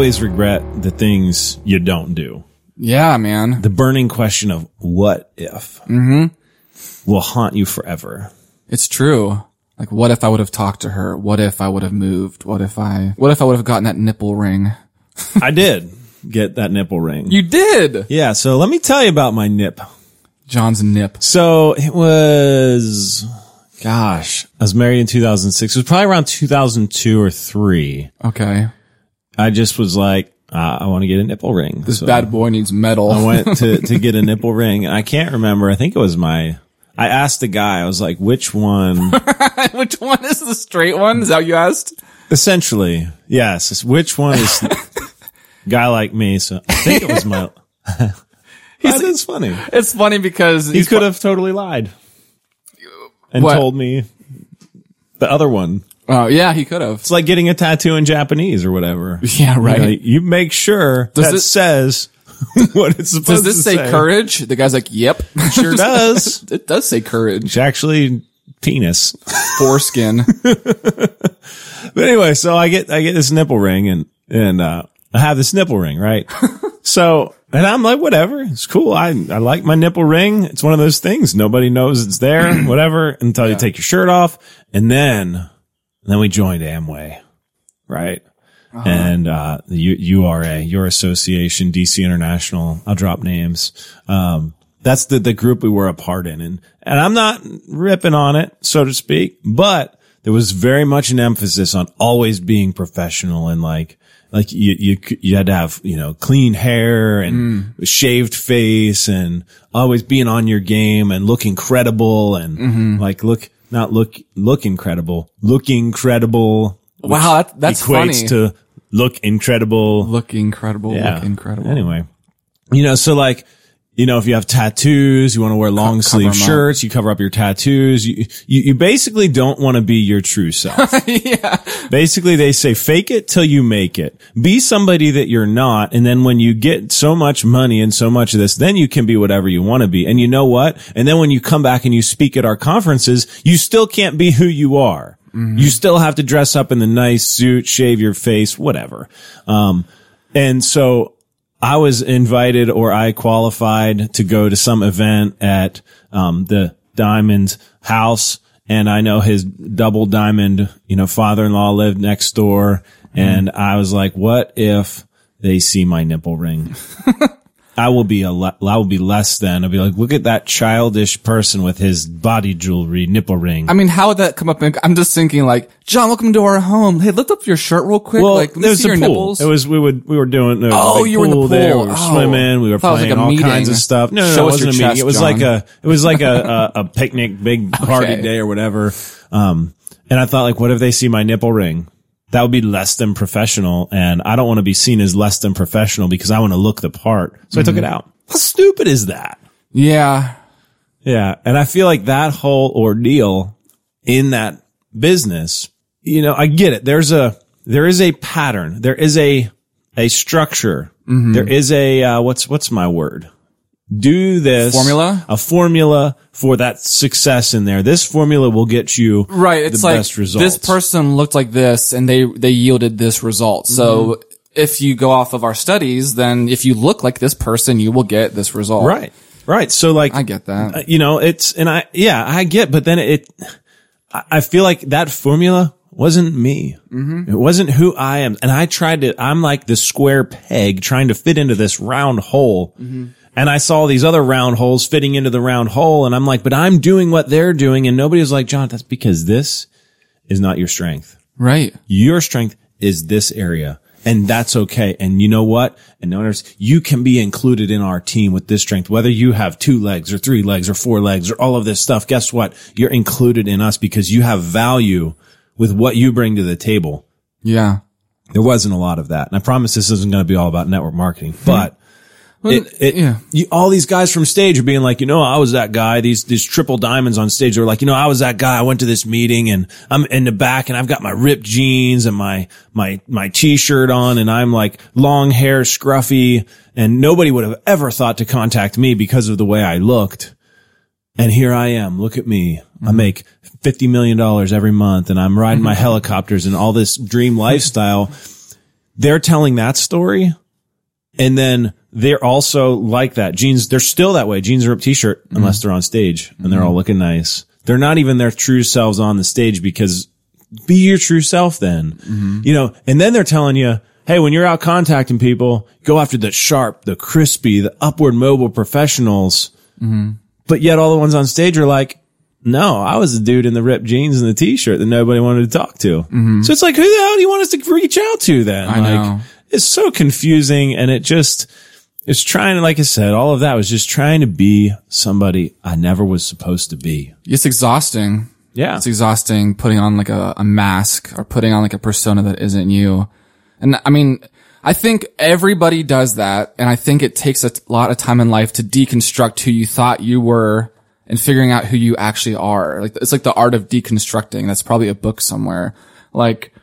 [0.00, 2.42] always regret the things you don't do.
[2.74, 3.60] Yeah, man.
[3.60, 6.28] The burning question of what if mm-hmm.
[7.04, 8.32] will haunt you forever.
[8.66, 9.44] It's true.
[9.78, 11.14] Like, what if I would have talked to her?
[11.18, 12.46] What if I would have moved?
[12.46, 14.72] What if I, what if I would have gotten that nipple ring?
[15.42, 15.92] I did
[16.26, 17.30] get that nipple ring.
[17.30, 18.06] You did!
[18.08, 19.82] yeah, so let me tell you about my nip.
[20.46, 21.22] John's nip.
[21.22, 23.26] So it was,
[23.82, 25.76] gosh, I was married in 2006.
[25.76, 28.10] It was probably around 2002 or three.
[28.24, 28.68] Okay.
[29.40, 31.82] I just was like, uh, I want to get a nipple ring.
[31.86, 33.10] This So bad boy needs metal.
[33.12, 34.86] I went to, to get a nipple ring.
[34.86, 35.70] I can't remember.
[35.70, 36.58] I think it was my,
[36.98, 39.10] I asked the guy, I was like, which one?
[39.72, 41.22] Which one is the straight one?
[41.22, 42.02] Is that what you asked?
[42.30, 43.84] Essentially, yes.
[43.84, 44.68] Which one is
[45.68, 46.38] guy like me?
[46.38, 47.50] So I think it was my,
[48.82, 49.56] that's funny.
[49.72, 51.90] It's funny because He could have totally lied
[53.32, 53.54] and What?
[53.54, 54.04] told me
[55.18, 55.84] the other one.
[56.12, 56.96] Oh, yeah, he could have.
[57.00, 59.20] It's like getting a tattoo in Japanese or whatever.
[59.22, 59.80] Yeah, You, right.
[59.80, 62.08] know, you make sure Does that it- says
[62.72, 63.34] what it's supposed to say.
[63.34, 63.90] Does this say, say.
[63.90, 64.38] courage?
[64.38, 65.22] The guy's like, yep.
[65.52, 66.44] Sure does.
[66.50, 67.44] it does say courage.
[67.44, 68.22] It's actually
[68.60, 69.14] penis.
[69.58, 70.24] Foreskin.
[71.94, 75.36] But anyway, so I get I get this nipple ring and and uh I have
[75.36, 76.30] this nipple ring, right?
[76.82, 78.92] so and I'm like, whatever, it's cool.
[78.92, 80.44] I I like my nipple ring.
[80.44, 84.08] It's one of those things nobody knows it's there, whatever, until you take your shirt
[84.08, 84.38] off,
[84.72, 85.48] and then
[86.04, 87.20] then we joined Amway,
[87.88, 88.22] right?
[88.72, 92.80] And uh the U- URA, your association, DC International.
[92.86, 93.72] I'll drop names.
[94.06, 98.14] Um, that's the the group we were a part in, and and I'm not ripping
[98.14, 102.72] on it, so to speak, but there was very much an emphasis on always being
[102.72, 103.98] professional and like
[104.30, 109.44] like you you you had to have you know clean hair and shaved face and
[109.74, 115.30] always being on your game and looking credible and like look not look look incredible
[115.40, 116.80] look incredible.
[117.02, 118.28] wow, that, that's equates funny.
[118.28, 118.54] to
[118.92, 120.94] look incredible look incredible.
[120.94, 121.70] Look incredible.
[121.70, 122.04] Anyway,
[122.72, 123.46] you know, so like,
[123.94, 126.48] you know, if you have tattoos, you want to wear long sleeve sleeve 'em up.
[126.48, 128.06] shirts, you cover up your tattoos.
[128.06, 130.92] You, you, you basically don't want to be your true self.
[131.06, 131.62] yeah.
[131.90, 134.18] basically, they say fake it till you make it.
[134.40, 135.92] Be somebody that you're not.
[135.92, 138.88] And then when you get so much money and so much of this, then you
[138.88, 140.06] can be whatever you want to be.
[140.06, 140.78] And you know what?
[140.94, 144.16] And then when you come back and you speak at our conferences, you still can't
[144.16, 145.18] be who you are.
[145.32, 149.08] You still have to dress up in the nice suit, shave your face, whatever.
[149.46, 149.84] Um,
[150.34, 151.14] and so
[151.62, 157.56] I was invited or I qualified to go to some event at um, the Diamond
[157.82, 158.40] house.
[158.68, 162.82] And I know his double diamond, you know, father-in-law lived next door.
[163.14, 165.04] And I was like, what if
[165.40, 166.74] they see my nipple ring?
[167.76, 169.64] I will be a le- I will be less than.
[169.64, 173.70] I'll be like, look at that childish person with his body jewelry nipple ring.
[173.70, 174.62] I mean, how would that come up?
[174.62, 177.00] In, I'm just thinking like, John, welcome to our home.
[177.00, 178.22] Hey, lift up your shirt real quick.
[178.22, 179.08] Well, like, let me there see your a pool.
[179.08, 179.40] nipples.
[179.40, 180.60] It was we would we were doing.
[180.60, 181.72] There was Oh, you were in the pool there.
[181.72, 181.82] pool.
[181.82, 182.10] We were Oh.
[182.12, 182.60] swimming.
[182.60, 183.46] We were Thought it was playing like a all meeting.
[183.46, 184.12] kinds of stuff.
[184.12, 184.88] No, no, Show no it us wasn't a your meeting.
[184.90, 185.22] chest, it was John.
[185.22, 188.22] like a it was like a a, a picnic, big party Okay.
[188.22, 188.92] day or whatever.
[189.32, 189.74] Um,
[190.10, 191.86] and I thought like, what if they see my nipple ring?
[192.30, 195.40] That would be less than professional, and I don't want to be seen as less
[195.40, 197.38] than professional because I want to look the part.
[197.48, 197.92] So I took it Mm-hmm.
[197.92, 198.10] out.
[198.28, 199.38] How stupid is that?
[199.72, 200.36] yeah.
[201.02, 201.36] Yeah.
[201.46, 203.56] And I feel like that whole ordeal
[204.04, 204.62] in that
[204.96, 205.70] business,
[206.02, 206.84] you know, I get it.
[206.84, 208.82] There's a, there is a pattern.
[208.82, 209.50] There is a,
[209.96, 210.92] a structure.
[211.08, 211.32] Mm-hmm.
[211.32, 213.30] There is a, uh, what's, what's my word?
[213.96, 215.24] Do this Formula?
[215.28, 217.82] a formula for that success in there.
[217.82, 219.64] This formula will get you Right.
[219.64, 220.44] It's the like best results.
[220.44, 223.66] this person looked like this and they, they yielded this result.
[223.66, 224.20] So Mm-hmm.
[224.54, 227.90] if you go off of our studies, then if you look like this person, you
[227.90, 228.84] will get this result.
[228.84, 229.12] Right.
[229.46, 229.72] Right.
[229.72, 230.76] So like, I get that.
[230.76, 233.28] uh, you know, it's, and I, yeah, I get, but then it,
[234.12, 236.76] I I feel like that formula wasn't me.
[236.92, 238.36] It wasn't who I am.
[238.42, 242.20] And I tried to, I'm like the square peg trying to fit into this round
[242.20, 242.76] hole.
[243.36, 246.06] And I saw these other round holes fitting into the round hole.
[246.06, 247.86] And I'm like, but I'm doing what they're doing.
[247.86, 249.66] And nobody was like, John, that's because this
[250.28, 251.16] is not your strength.
[251.38, 251.74] Right.
[251.86, 253.80] Your strength is this area.
[254.04, 254.96] And that's okay.
[254.98, 255.76] And you know what?
[256.00, 259.58] And notice you can be included in our team with this strength, whether you have
[259.58, 262.06] two legs or three legs or four legs or all of this stuff.
[262.06, 262.54] Guess what?
[262.76, 265.14] You're included in us because you have value
[265.56, 267.06] with what you bring to the table.
[267.42, 267.80] Yeah.
[268.32, 269.28] There wasn't a lot of that.
[269.28, 271.78] And I promise this isn't going to be all about network marketing, but
[272.42, 273.18] it, it, yeah.
[273.32, 276.00] you, all these guys from stage are being like, you know, I was that guy.
[276.00, 278.58] These these triple diamonds on stage are like, you know, I was that guy.
[278.58, 281.42] I went to this meeting and I'm in the back and I've got my ripped
[281.42, 287.30] jeans and my my my t-shirt on and I'm like long hair, scruffy, and nobody
[287.30, 290.34] would have ever thought to contact me because of the way I looked.
[291.18, 292.00] And here I am.
[292.00, 292.62] Look at me.
[292.80, 292.96] I mm-hmm.
[292.96, 293.24] make
[293.62, 294.18] $50 million
[294.54, 295.82] every month and I'm riding my mm-hmm.
[295.82, 298.10] helicopters and all this dream lifestyle.
[298.96, 300.32] They're telling that story.
[301.18, 303.34] And then they're also like that.
[303.34, 304.40] Jeans, they're still that way.
[304.40, 305.68] Jeans are up t-shirt unless mm-hmm.
[305.68, 306.68] they're on stage and they're mm-hmm.
[306.68, 307.44] all looking nice.
[307.64, 310.08] They're not even their true selves on the stage because
[310.66, 312.40] be your true self then, mm-hmm.
[312.44, 316.16] you know, and then they're telling you, Hey, when you're out contacting people, go after
[316.16, 319.50] the sharp, the crispy, the upward mobile professionals.
[320.48, 322.00] But yet all the ones on stage are like,
[322.42, 325.50] no, I was the dude in the ripped jeans and the t-shirt that nobody wanted
[325.50, 326.06] to talk to.
[326.42, 328.68] So it's like, who the hell do you want us to reach out to then?
[328.68, 329.20] I like, know.
[329.50, 331.48] it's so confusing and it just,
[332.06, 335.54] it's trying to, like I said, all of that was just trying to be somebody
[335.62, 337.14] I never was supposed to be.
[337.26, 338.28] It's exhausting.
[338.54, 338.76] Yeah.
[338.76, 342.40] It's exhausting putting on like a, a mask or putting on like a persona that
[342.40, 343.08] isn't you.
[343.60, 344.20] And I mean,
[344.62, 346.54] I think everybody does that.
[346.58, 349.66] And I think it takes a lot of time in life to deconstruct who you
[349.66, 350.72] thought you were
[351.06, 352.80] and figuring out who you actually are.
[352.80, 354.46] Like, it's like the art of deconstructing.
[354.46, 355.74] That's probably a book somewhere.
[356.12, 356.54] Like,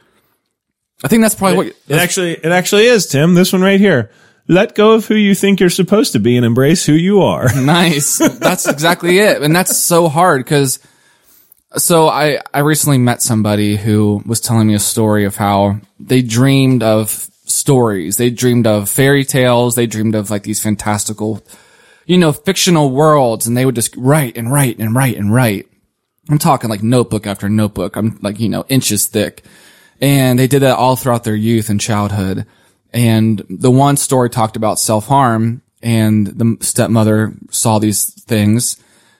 [1.03, 3.35] I think that's probably what, It actually, it actually is, Tim.
[3.35, 4.11] This one right here.
[4.47, 7.53] Let go of who you think you're supposed to be and embrace who you are.
[7.61, 8.17] nice.
[8.17, 9.41] That's exactly it.
[9.41, 10.79] And that's so hard because
[11.75, 16.21] so I, I recently met somebody who was telling me a story of how they
[16.21, 17.09] dreamed of
[17.45, 18.17] stories.
[18.17, 19.75] They dreamed of fairy tales.
[19.75, 21.43] They dreamed of like these fantastical,
[22.05, 25.67] you know, fictional worlds and they would just write and write and write and write.
[26.29, 27.95] I'm talking like notebook after notebook.
[27.95, 29.43] I'm like, you know, inches thick.
[29.99, 32.45] And they did that all throughout their youth and childhood.
[32.93, 38.77] And the one story talked about self-harm and the stepmother saw these things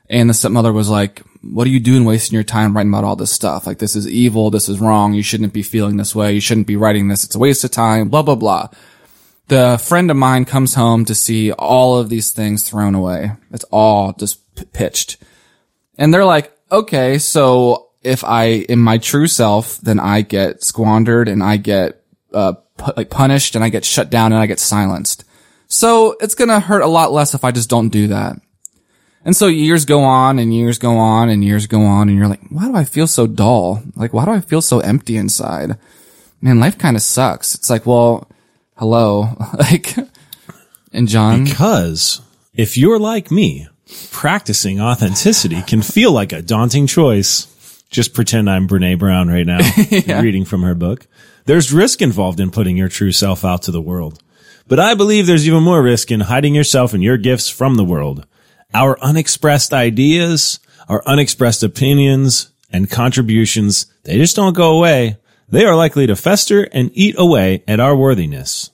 [0.09, 3.15] and the stepmother was like, what are you doing wasting your time writing about all
[3.15, 3.67] this stuff?
[3.67, 4.49] Like, this is evil.
[4.49, 5.13] This is wrong.
[5.13, 6.33] You shouldn't be feeling this way.
[6.33, 7.23] You shouldn't be writing this.
[7.23, 8.69] It's a waste of time, blah, blah, blah.
[9.47, 13.31] The friend of mine comes home to see all of these things thrown away.
[13.51, 15.17] It's all just p- pitched.
[15.97, 21.29] And they're like, okay, so if I am my true self, then I get squandered
[21.29, 22.01] and I get,
[22.33, 25.23] uh, pu- like punished and I get shut down and I get silenced.
[25.67, 28.39] So it's going to hurt a lot less if I just don't do that.
[29.25, 32.29] And so years go on and years go on and years go on and you're
[32.29, 33.83] like, why do I feel so dull?
[33.95, 35.77] Like, why do I feel so empty inside?
[36.41, 37.53] Man, life kind of sucks.
[37.53, 38.29] It's like, well,
[38.77, 39.35] hello.
[39.59, 39.95] like,
[40.93, 42.21] and John, Because
[42.53, 43.67] if you're like me,
[44.11, 47.53] practicing authenticity can feel like a daunting choice.
[47.89, 49.59] Just pretend I'm Brene Brown right now,
[50.21, 51.07] reading from her book.
[51.47, 54.21] There's risk involved in putting your true self out to the world.
[54.67, 57.85] But I believe there's even more risk in hiding yourself and your gifts from the
[57.85, 58.27] world.
[58.73, 60.59] Our unexpressed ideas,
[60.89, 65.19] our unexpressed opinions and contributions, they just don't go away.
[65.47, 68.71] They are likely to fester and eat away at our worthiness.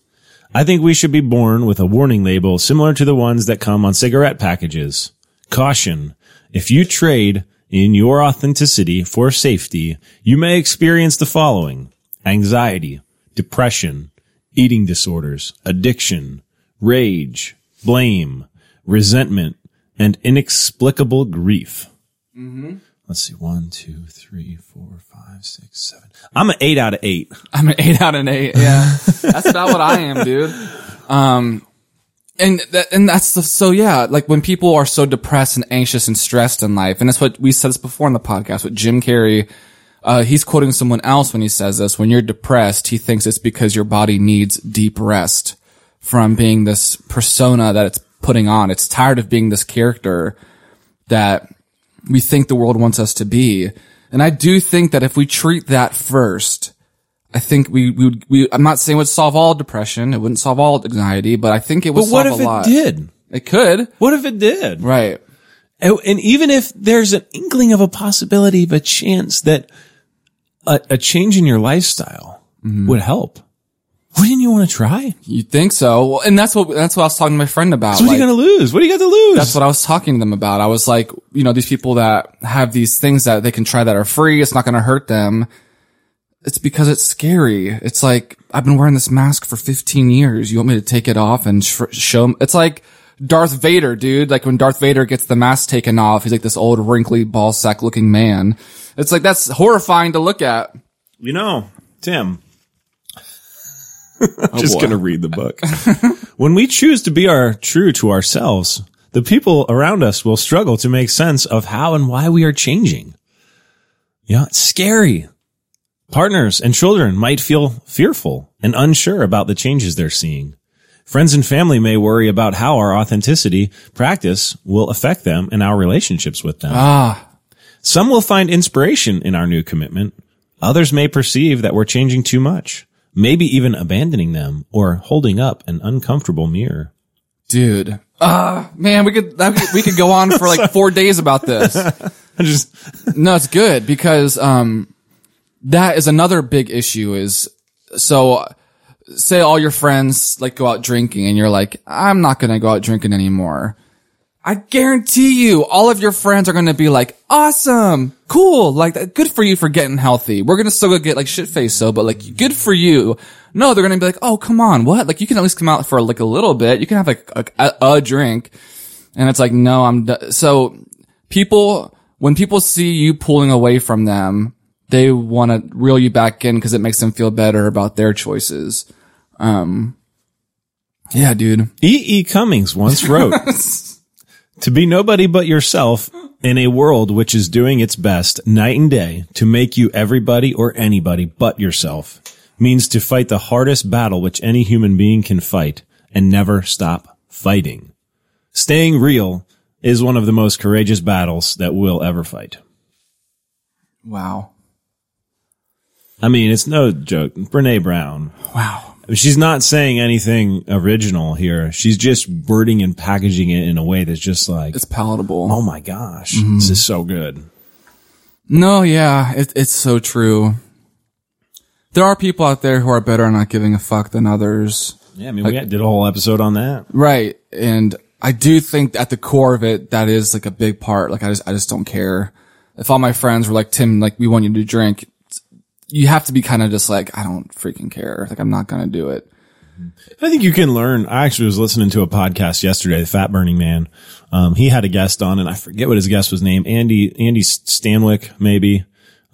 [0.52, 3.60] I think we should be born with a warning label similar to the ones that
[3.60, 5.12] come on cigarette packages.
[5.52, 6.16] Caution.
[6.52, 11.93] If you trade in your authenticity for safety, you may experience the following.
[12.26, 13.02] Anxiety,
[13.36, 14.12] depression,
[14.54, 16.42] eating disorders, addiction,
[16.80, 18.46] rage, blame,
[18.86, 19.58] resentment,
[19.98, 21.90] and inexplicable grief.
[23.08, 23.34] Let's see.
[23.34, 26.10] One, two, three, four, five, six, seven.
[26.36, 27.32] I'm an eight out of eight.
[27.54, 28.56] I'm an eight out of eight.
[28.56, 28.98] Yeah.
[29.22, 30.54] that's about what I am, dude.
[31.10, 31.68] Um,
[32.40, 36.08] and that, and that's the, so yeah, like when people are so depressed and anxious
[36.08, 38.76] and stressed in life, and that's what we said this before in the podcast with
[38.76, 39.50] Jim Carrey.
[40.04, 41.98] Uh, he's quoting someone else when he says this.
[41.98, 45.56] When you're depressed, he thinks it's because your body needs deep rest
[46.00, 48.70] from being this persona that it's putting on.
[48.70, 50.36] It's tired of being this character
[51.08, 51.48] that
[52.10, 53.70] we think the world wants us to be.
[54.12, 56.74] And I do think that if we treat that first,
[57.34, 60.14] I think we, we would, we, I'm not saying it would solve all depression.
[60.14, 62.50] It wouldn't solve all anxiety, but I think it would But what solve if a
[62.50, 62.68] lot.
[62.68, 63.10] it did?
[63.32, 63.88] It could.
[63.98, 64.82] What if it did?
[64.82, 65.22] Right.
[65.80, 69.70] And, and even if there's an inkling of a possibility of a chance that
[70.66, 72.88] a, a change in your lifestyle mm-hmm.
[72.88, 73.40] would help,
[74.20, 75.16] wouldn't you want to try?
[75.24, 76.06] You think so?
[76.06, 77.98] Well, and that's what, that's what I was talking to my friend about.
[77.98, 78.72] So what are you going to lose?
[78.72, 79.38] What do you got to lose?
[79.38, 80.62] that's what I was talking to them about.
[80.62, 83.84] I was like, you know, these people that have these things that they can try
[83.84, 84.42] that are free.
[84.42, 85.48] It's not going to hurt them.
[86.46, 87.70] It's because it's scary.
[87.70, 90.52] It's like, I've been wearing this mask for 15 years.
[90.52, 92.84] You want me to take it off and sh- show 'em- It's like
[93.26, 94.30] Darth Vader, dude.
[94.30, 97.54] Like when Darth Vader gets the mask taken off, he's like this old wrinkly ball
[97.54, 98.58] sack looking man.
[98.98, 100.76] It's like, that's horrifying to look at.
[101.20, 101.70] you know,
[102.02, 102.40] Tim.
[104.22, 104.88] I'm just boy.
[104.88, 105.60] to read the book.
[106.38, 110.78] when we choose to be our true to ourselves, the people around us will struggle
[110.78, 113.16] to make sense of how and why we are changing.
[114.26, 115.28] Yeah, it's scary.
[116.12, 120.56] Partners and children might feel fearful and unsure about the changes they're seeing.
[121.06, 125.76] Friends and family may worry about how our authenticity practice will affect them and our
[125.76, 126.72] relationships with them.
[126.74, 127.28] Ah,
[127.84, 130.14] Some will find inspiration in our new commitment.
[130.62, 135.64] Others may perceive that we're changing too much, maybe even abandoning them or holding up
[135.68, 136.94] an uncomfortable mirror.
[137.50, 138.00] dude.
[138.22, 141.76] Ah, man, we could, that, we could go on for like four days about this.
[142.40, 144.94] I just, No, it's good because, um,
[145.64, 147.50] that is another big issue is,
[147.98, 148.48] so
[149.16, 152.60] say all your friends like go out drinking and you're like, I'm not going to
[152.60, 153.76] go out drinking anymore.
[154.46, 159.14] I guarantee you all of your friends are going to be like, awesome, cool, like
[159.14, 160.42] good for you for getting healthy.
[160.42, 163.18] We're going to still go get like shit faced so, but like good for you.
[163.54, 165.08] No, they're going to be like, oh, come on, what?
[165.08, 166.82] Like you can at least come out for like a little bit.
[166.82, 168.50] You can have like a, a, a drink.
[169.16, 170.32] And it's like, no, I'm, do-.
[170.32, 170.78] so
[171.30, 174.56] people, when people see you pulling away from them,
[174.90, 178.14] they want to reel you back in because it makes them feel better about their
[178.14, 178.92] choices.
[179.40, 179.98] Um,
[181.14, 181.70] yeah, dude.
[181.82, 182.20] E.
[182.20, 182.24] E.
[182.24, 183.34] Cummings once wrote,
[184.64, 186.10] to be nobody but yourself
[186.42, 190.54] in a world which is doing its best night and day to make you everybody
[190.54, 192.22] or anybody but yourself
[192.58, 195.82] means to fight the hardest battle which any human being can fight
[196.14, 197.92] and never stop fighting.
[198.54, 199.46] Staying real
[199.82, 202.58] is one of the most courageous battles that we'll ever fight.
[204.06, 204.52] Wow.
[206.22, 207.34] I mean, it's no joke.
[207.34, 208.32] Brene Brown.
[208.56, 208.93] Wow.
[209.14, 211.72] She's not saying anything original here.
[211.72, 215.52] She's just wording and packaging it in a way that's just like, It's palatable.
[215.52, 216.56] oh my gosh, mm-hmm.
[216.56, 217.44] this is so good.
[218.48, 220.56] No, yeah, it, it's so true.
[221.94, 224.96] There are people out there who are better at not giving a fuck than others.
[225.16, 226.86] Yeah, I mean, we did a whole episode on that.
[226.92, 227.38] Right.
[227.52, 231.12] And I do think at the core of it, that is like a big part.
[231.12, 232.34] Like I just, I just don't care.
[232.78, 235.08] If all my friends were like, Tim, like we want you to drink,
[235.94, 238.26] you have to be kind of just like, I don't freaking care.
[238.28, 239.32] Like I'm not going to do it.
[240.20, 241.06] I think you can learn.
[241.06, 243.88] I actually was listening to a podcast yesterday, the Fat Burning Man.
[244.32, 246.66] Um, he had a guest on, and I forget what his guest was named.
[246.66, 248.86] Andy Andy Stanwick, maybe.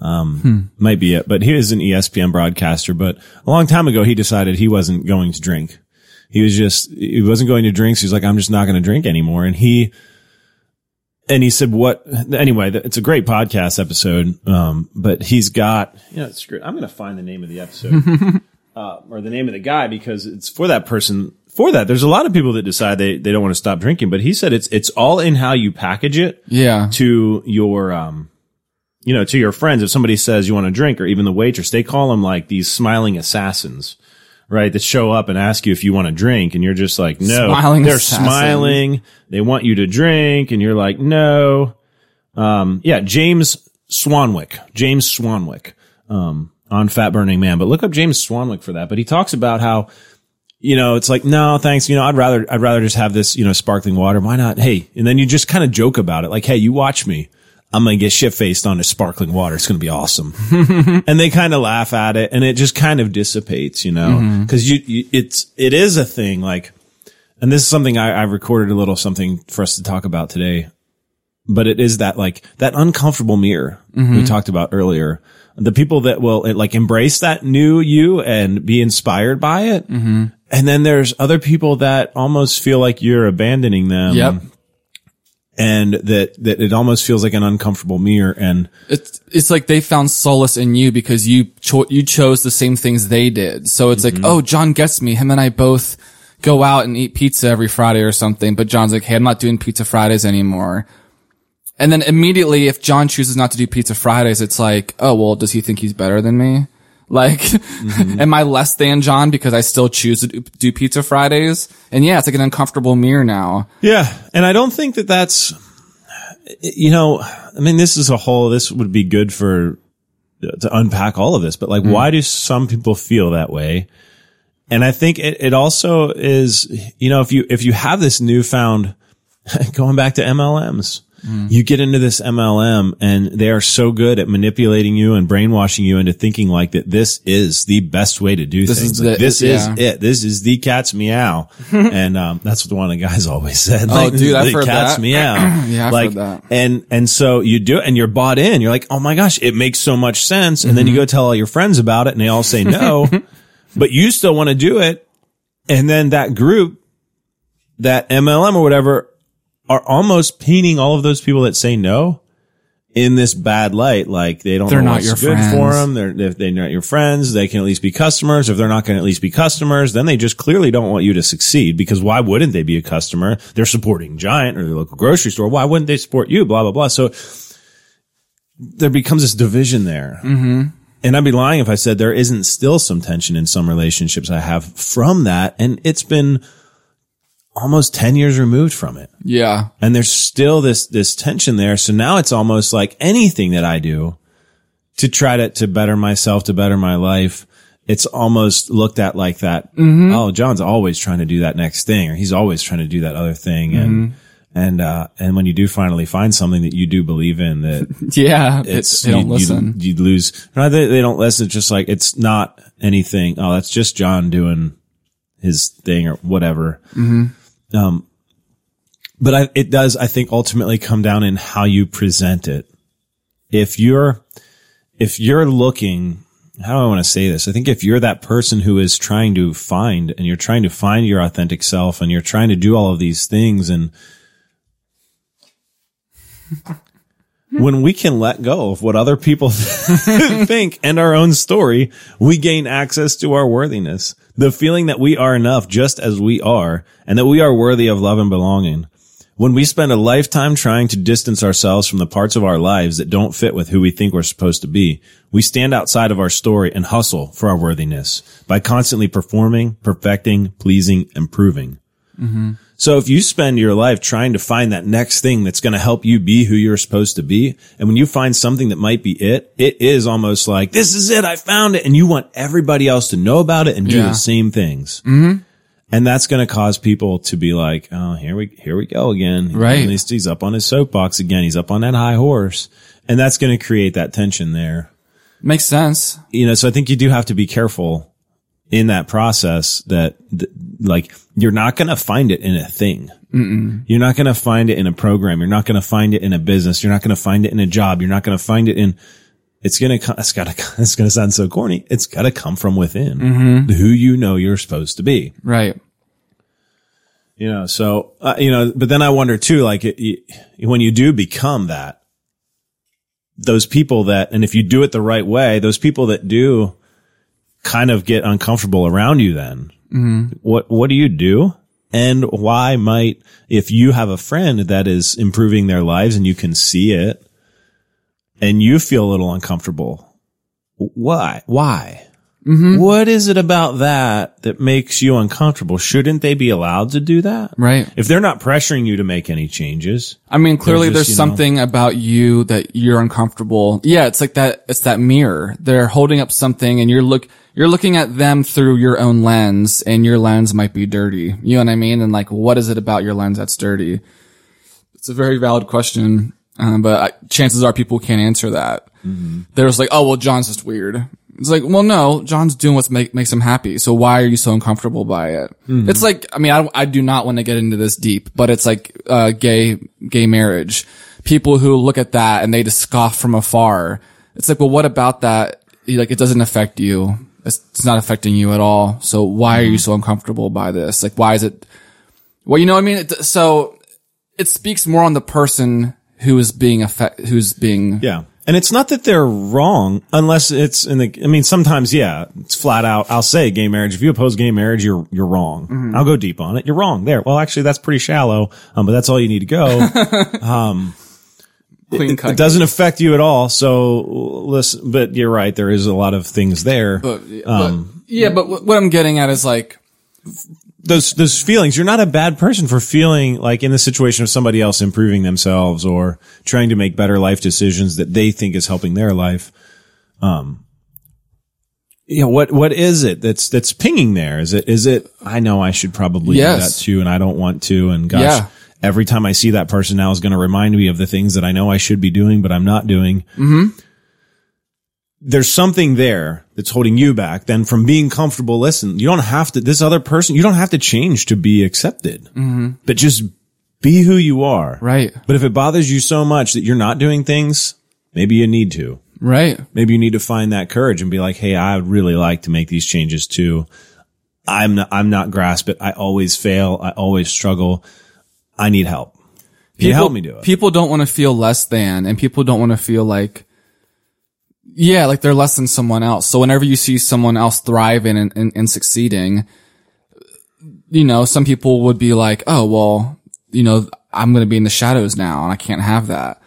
[0.01, 2.94] Um, might be it, but he is an ESPN broadcaster.
[2.94, 5.80] But a long time ago, he decided he wasn't going to drink.
[6.30, 7.98] He was just he wasn't going to drink.
[7.98, 9.46] So he's like, I'm just not going to drink anymore.
[9.46, 9.94] And he
[11.30, 14.40] and he said, "What?" Anyway, it's a great podcast episode.
[14.48, 16.32] Um, but he's got you know.
[16.64, 18.04] I'm going to find the name of the episode
[18.76, 21.34] uh, or the name of the guy because it's for that person.
[21.56, 23.80] For that, there's a lot of people that decide they, they don't want to stop
[23.80, 26.88] drinking, but he said it's it's all in how you package it Yeah.
[26.94, 28.30] to your um,
[29.04, 29.82] you know, to your friends.
[29.84, 32.48] If somebody says you want to drink, or even the waitress, they call them like
[32.48, 33.98] these smiling assassins,
[34.50, 34.74] right?
[34.74, 37.22] That show up and ask you if you want to drink, and you're just like,
[37.22, 37.48] no.
[37.48, 38.25] Smiling They're assassin.
[38.25, 39.01] smiling.
[39.29, 41.75] They want you to drink, and you're like, no.
[42.36, 45.74] Um, yeah, James Swanwick, James Swanwick,
[46.10, 47.58] um, on Fat Burning Man.
[47.58, 48.89] But look up James Swanwick for that.
[48.89, 49.88] But he talks about how,
[50.60, 51.89] you know, it's like, no, thanks.
[51.89, 54.20] You know, I'd rather, I'd rather just have this, you know, sparkling water.
[54.20, 54.58] Why not?
[54.58, 56.29] Hey, and then you just kind of joke about it.
[56.29, 57.29] Like, hey, you watch me.
[57.72, 59.56] I'm going to get shit faced on this sparkling water.
[59.56, 60.34] It's going to be awesome.
[61.08, 64.10] and they kind of laugh at it and it just kind of dissipates, you know,
[64.10, 64.46] mm-hmm.
[64.46, 66.72] cause you, you, it's, it is a thing like,
[67.42, 70.32] and this is something I, I recorded a little something for us to talk about
[70.32, 70.70] today,
[71.48, 74.24] but it is that like that uncomfortable mirror we mm-hmm.
[74.26, 75.22] talked about earlier.
[75.56, 79.88] The people that will like embrace that new you and be inspired by it.
[79.88, 80.26] Mm-hmm.
[80.52, 84.16] And then there's other people that almost feel like you're abandoning them.
[84.16, 84.42] Yep.
[85.60, 88.32] And that, that it almost feels like an uncomfortable mirror.
[88.32, 92.50] And It's, it's like they found solace in you because you cho- you chose the
[92.50, 93.70] same things they did.
[93.70, 94.25] So it's like, mm-hmm.
[94.25, 95.16] oh, John gets me.
[95.16, 95.98] Him and I both
[96.42, 98.56] go out and eat pizza every Friday or something.
[98.56, 100.88] But John's like, hey, I'm not doing pizza Fridays anymore.
[101.78, 105.36] And then immediately, if John chooses not to do pizza Fridays, it's like, oh, well,
[105.36, 106.68] does he think he's better than me?
[107.10, 108.20] Like, mm-hmm.
[108.22, 111.68] am I less than John because I still choose to do- do pizza Fridays?
[111.92, 113.68] And yeah, it's like an uncomfortable mirror now.
[113.82, 114.12] Yeah.
[114.34, 115.54] And I don't think that that's,
[116.62, 119.80] you know, I mean, this is a whole, this would be good for,
[120.42, 121.92] to unpack all of this, but like, mm-hmm.
[121.92, 123.88] why do some people feel that way?
[124.72, 128.22] And I think it, it also is, you know, if you, if you have this
[128.22, 128.96] newfound,
[129.74, 134.28] going back to MLMs, you get into this MLM and they are so good at
[134.28, 138.46] manipulating you and brainwashing you into thinking like that this is the best way to
[138.46, 138.92] do This things.
[139.00, 139.50] is Like, the- this yeah.
[139.74, 140.00] is it.
[140.00, 141.50] This is the cat's meow.
[141.72, 143.90] and, um, that's what one of the guys always said.
[143.90, 145.02] Oh, Like, dude, I've the heard cat's that.
[145.02, 145.66] meow.
[145.70, 146.44] Yeah, I've like, that.
[146.50, 148.62] and, and so you do it and you're bought in.
[148.62, 150.64] You're like, oh my gosh, it makes so much sense.
[150.64, 150.96] And then Mm-hmm.
[150.96, 153.08] you go tell all your friends about it and they all say no,
[153.76, 155.08] but you still want to do it.
[155.68, 156.82] And then that group,
[157.80, 159.10] that MLM or whatever
[159.70, 162.22] are almost painting all of those people that say no
[162.96, 164.08] in this bad light.
[164.08, 165.54] Like they don't They're know not your good friends.
[165.54, 165.94] for them.
[165.94, 168.50] They're, if they're not your friends, they can at least be customers.
[168.50, 171.04] If they're not going to at least be customers, then they just clearly don't want
[171.04, 173.38] you to succeed because why wouldn't they be a customer?
[173.54, 175.48] They're supporting Giant or the local grocery store.
[175.48, 176.46] Why wouldn't they support you?
[176.46, 176.88] Blah, blah, blah.
[176.88, 177.12] So
[178.58, 180.20] there becomes this division there.
[180.24, 180.64] Mm-hmm.
[181.02, 184.30] And I'd be lying if I said there isn't still some tension in some relationships
[184.30, 185.56] I have from that.
[185.58, 186.44] And it's been
[187.56, 189.10] almost 10 years removed from it.
[189.24, 189.70] Yeah.
[189.82, 191.77] And there's still this, this tension there.
[191.77, 194.18] So now it's almost like anything that I do
[194.98, 197.46] to try to, to better myself, to better my life.
[197.88, 199.75] It's almost looked at like that.
[199.75, 200.13] Mm-hmm.
[200.13, 203.01] Oh, John's always trying to do that next thing or he's always trying to do
[203.01, 203.75] that other thing.
[203.75, 204.58] And, mm-hmm.
[204.58, 208.13] and, uh, and when you do finally find something that you do believe in that
[208.15, 208.62] Yeah.
[208.65, 209.74] it's, they don't you, listen.
[209.79, 210.48] You, you lose.
[210.56, 211.46] No, they, they don't listen.
[211.46, 213.39] It's just like, it's not anything.
[213.39, 214.77] Oh, that's just John doing
[215.41, 216.79] his thing or whatever.
[216.91, 217.25] Mm-hmm.
[217.74, 218.08] Um,
[219.20, 222.70] but I, it does, I think, ultimately come down in how you present it.
[223.52, 224.24] If you're,
[224.98, 226.24] if you're looking,
[226.64, 227.48] how do I want to say this?
[227.48, 230.70] I think if you're that person who is trying to find and you're trying to
[230.70, 233.92] find your authentic self and you're trying to do all of these things and
[237.52, 242.38] when we can let go of what other people think and our own story, we
[242.38, 244.16] gain access to our worthiness.
[244.39, 247.88] The feeling that we are enough just as we are and that we are worthy
[247.88, 248.88] of love and belonging.
[249.36, 253.00] When we spend a lifetime trying to distance ourselves from the parts of our lives
[253.00, 256.22] that don't fit with who we think we're supposed to be, we stand outside of
[256.22, 261.77] our story and hustle for our worthiness by constantly performing, perfecting, pleasing, and proving.
[262.17, 262.53] Mm-hmm.
[262.80, 265.80] So if you spend your life trying to find that next thing that's going to
[265.80, 269.04] help you be who you're supposed to be, and when you find something that might
[269.04, 271.26] be it, it is almost like, this is it.
[271.26, 271.86] I found it.
[271.86, 274.08] And you want everybody else to know about it and do Yeah.
[274.08, 275.02] the same things.
[275.02, 275.40] Mm-hmm.
[275.92, 279.10] And that's going to cause people to be like, oh, here we, here we go
[279.10, 279.52] again.
[279.58, 279.80] Right.
[279.82, 281.44] At least he's up on his soapbox again.
[281.44, 282.70] He's up on that high horse.
[283.10, 284.90] And that's going to create that tension there
[285.42, 286.18] Makes sense.
[286.32, 288.09] you know, so I think you do have to be careful
[288.69, 293.10] in that process that, th- like, you're not going to find it in a thing.
[293.34, 293.84] Mm-mm.
[293.88, 295.39] You're not going to find it in a program.
[295.39, 296.84] You're not going to find it in a business.
[296.84, 298.01] You're not going to find it in a job.
[298.01, 298.97] You're not going to find it in,
[299.62, 300.51] it's going to, it's got to,
[300.82, 301.86] it's going to sound so corny.
[301.89, 303.19] It's got to come from within
[303.69, 305.34] who you know you're supposed to be.
[305.43, 305.79] Right.
[307.36, 310.17] You know, so, uh, you know, but then I wonder too, like, it, you,
[310.69, 312.03] when you do become that,
[313.38, 316.75] those people that, and if you do it the right way, those people that do
[317.63, 320.26] kind of get uncomfortable around you then, mm-hmm.
[320.41, 321.54] what, what do you do?
[321.91, 326.36] And why might, if you have a friend that is improving their lives and you
[326.36, 327.26] can see it
[328.39, 330.06] and you feel a little uncomfortable,
[330.76, 331.41] why?
[331.45, 332.09] Why?
[332.45, 335.78] What is it about that that makes you uncomfortable?
[335.78, 337.54] Shouldn't they be allowed to do that?
[337.58, 337.88] Right.
[337.95, 340.15] If they're not pressuring you to make any changes.
[340.30, 343.82] I mean, clearly just, there's you know- something about you that you're uncomfortable.
[343.84, 344.65] Yeah, it's like that.
[344.67, 345.56] It's that mirror.
[345.60, 349.82] They're holding up something, and you're look you're looking at them through your own lens,
[349.82, 351.36] and your lens might be dirty.
[351.43, 352.02] You know what I mean?
[352.02, 353.99] And like, what is it about your lens that's dirty?
[354.95, 358.88] It's a very valid question, uh, but I, chances are people can't answer that.
[359.56, 361.06] They're just like, oh well, John's just weird.
[361.39, 363.78] It's like, well, no, John's doing what make, makes him happy.
[363.78, 365.52] So why are you so uncomfortable by it?
[365.89, 368.49] It's like, I mean, I, I do not want to get into this deep, but
[368.49, 370.86] it's like, uh, gay, gay marriage.
[371.23, 374.02] People who look at that and they just scoff from afar.
[374.36, 375.63] It's like, well, what about that?
[375.88, 377.17] Like, it doesn't affect you.
[377.45, 378.99] It's, it's not affecting you at all.
[378.99, 381.04] So why are you so uncomfortable by this?
[381.04, 381.65] Like, why is it?
[382.43, 382.97] Well, you know what I mean?
[382.97, 383.80] It, so
[384.38, 388.23] it speaks more on the person who is being affect, who's being, Yeah.
[388.50, 392.56] And it's not that they're wrong unless it's in the, I mean, sometimes, yeah, it's
[392.56, 393.12] flat out.
[393.12, 393.94] I'll say gay marriage.
[393.94, 395.94] If you oppose gay marriage, you're, you're wrong.
[395.96, 396.66] I'll go deep on it.
[396.66, 397.22] You're wrong there.
[397.22, 398.50] Well, actually, that's pretty shallow.
[398.76, 399.68] Um, but that's all you need to go.
[400.42, 400.96] um,
[401.92, 402.32] clean cut.
[402.32, 403.50] it doesn't affect you at all.
[403.50, 405.56] So listen, but you're right.
[405.56, 406.98] There is a lot of things there.
[406.98, 407.74] But, but
[408.08, 409.78] yeah, but what I'm getting at is like,
[410.84, 411.76] those those feelings.
[411.76, 415.24] You're not a bad person for feeling like in the situation of somebody else improving
[415.24, 419.52] themselves or trying to make better life decisions that they think is helping their life.
[420.22, 420.65] Um
[422.06, 424.39] you know what what is it that's that's pinging there?
[424.39, 426.78] Is it is it i know i should probably do Yes.
[426.80, 428.48] that too and i don't want to and gosh Yeah.
[428.82, 431.36] every time i see that person now is going to remind me of the things
[431.36, 433.26] that i know i should be doing but i'm not doing
[435.21, 438.60] there's something there that's holding you back then from being comfortable.
[438.60, 441.63] Listen, you don't have to, this other person, you don't have to change to be
[441.63, 442.71] accepted, mm-hmm.
[442.86, 443.23] but just
[443.82, 444.77] be who you are.
[444.82, 447.75] right, But if it bothers you so much that you're not doing things,
[448.13, 448.99] maybe you need to.
[449.19, 449.60] right.
[449.73, 452.43] Maybe you need to find that courage and be like, Hey, I would really like
[452.43, 453.65] to make these changes too.
[454.47, 455.77] I'm not, I'm not grasp it.
[455.79, 456.79] I always fail.
[456.82, 457.84] I always struggle.
[458.58, 459.15] I need help.
[459.77, 460.43] you help me do it.
[460.43, 463.45] People don't want to feel less than, and people don't want to feel like,
[464.75, 466.25] yeah, like they're less than someone else.
[466.25, 469.45] So whenever you see someone else thriving and, and, and succeeding,
[470.89, 473.19] you know, some people would be like, oh, well,
[473.51, 476.41] you know, I'm going to be in the shadows now and I can't have that.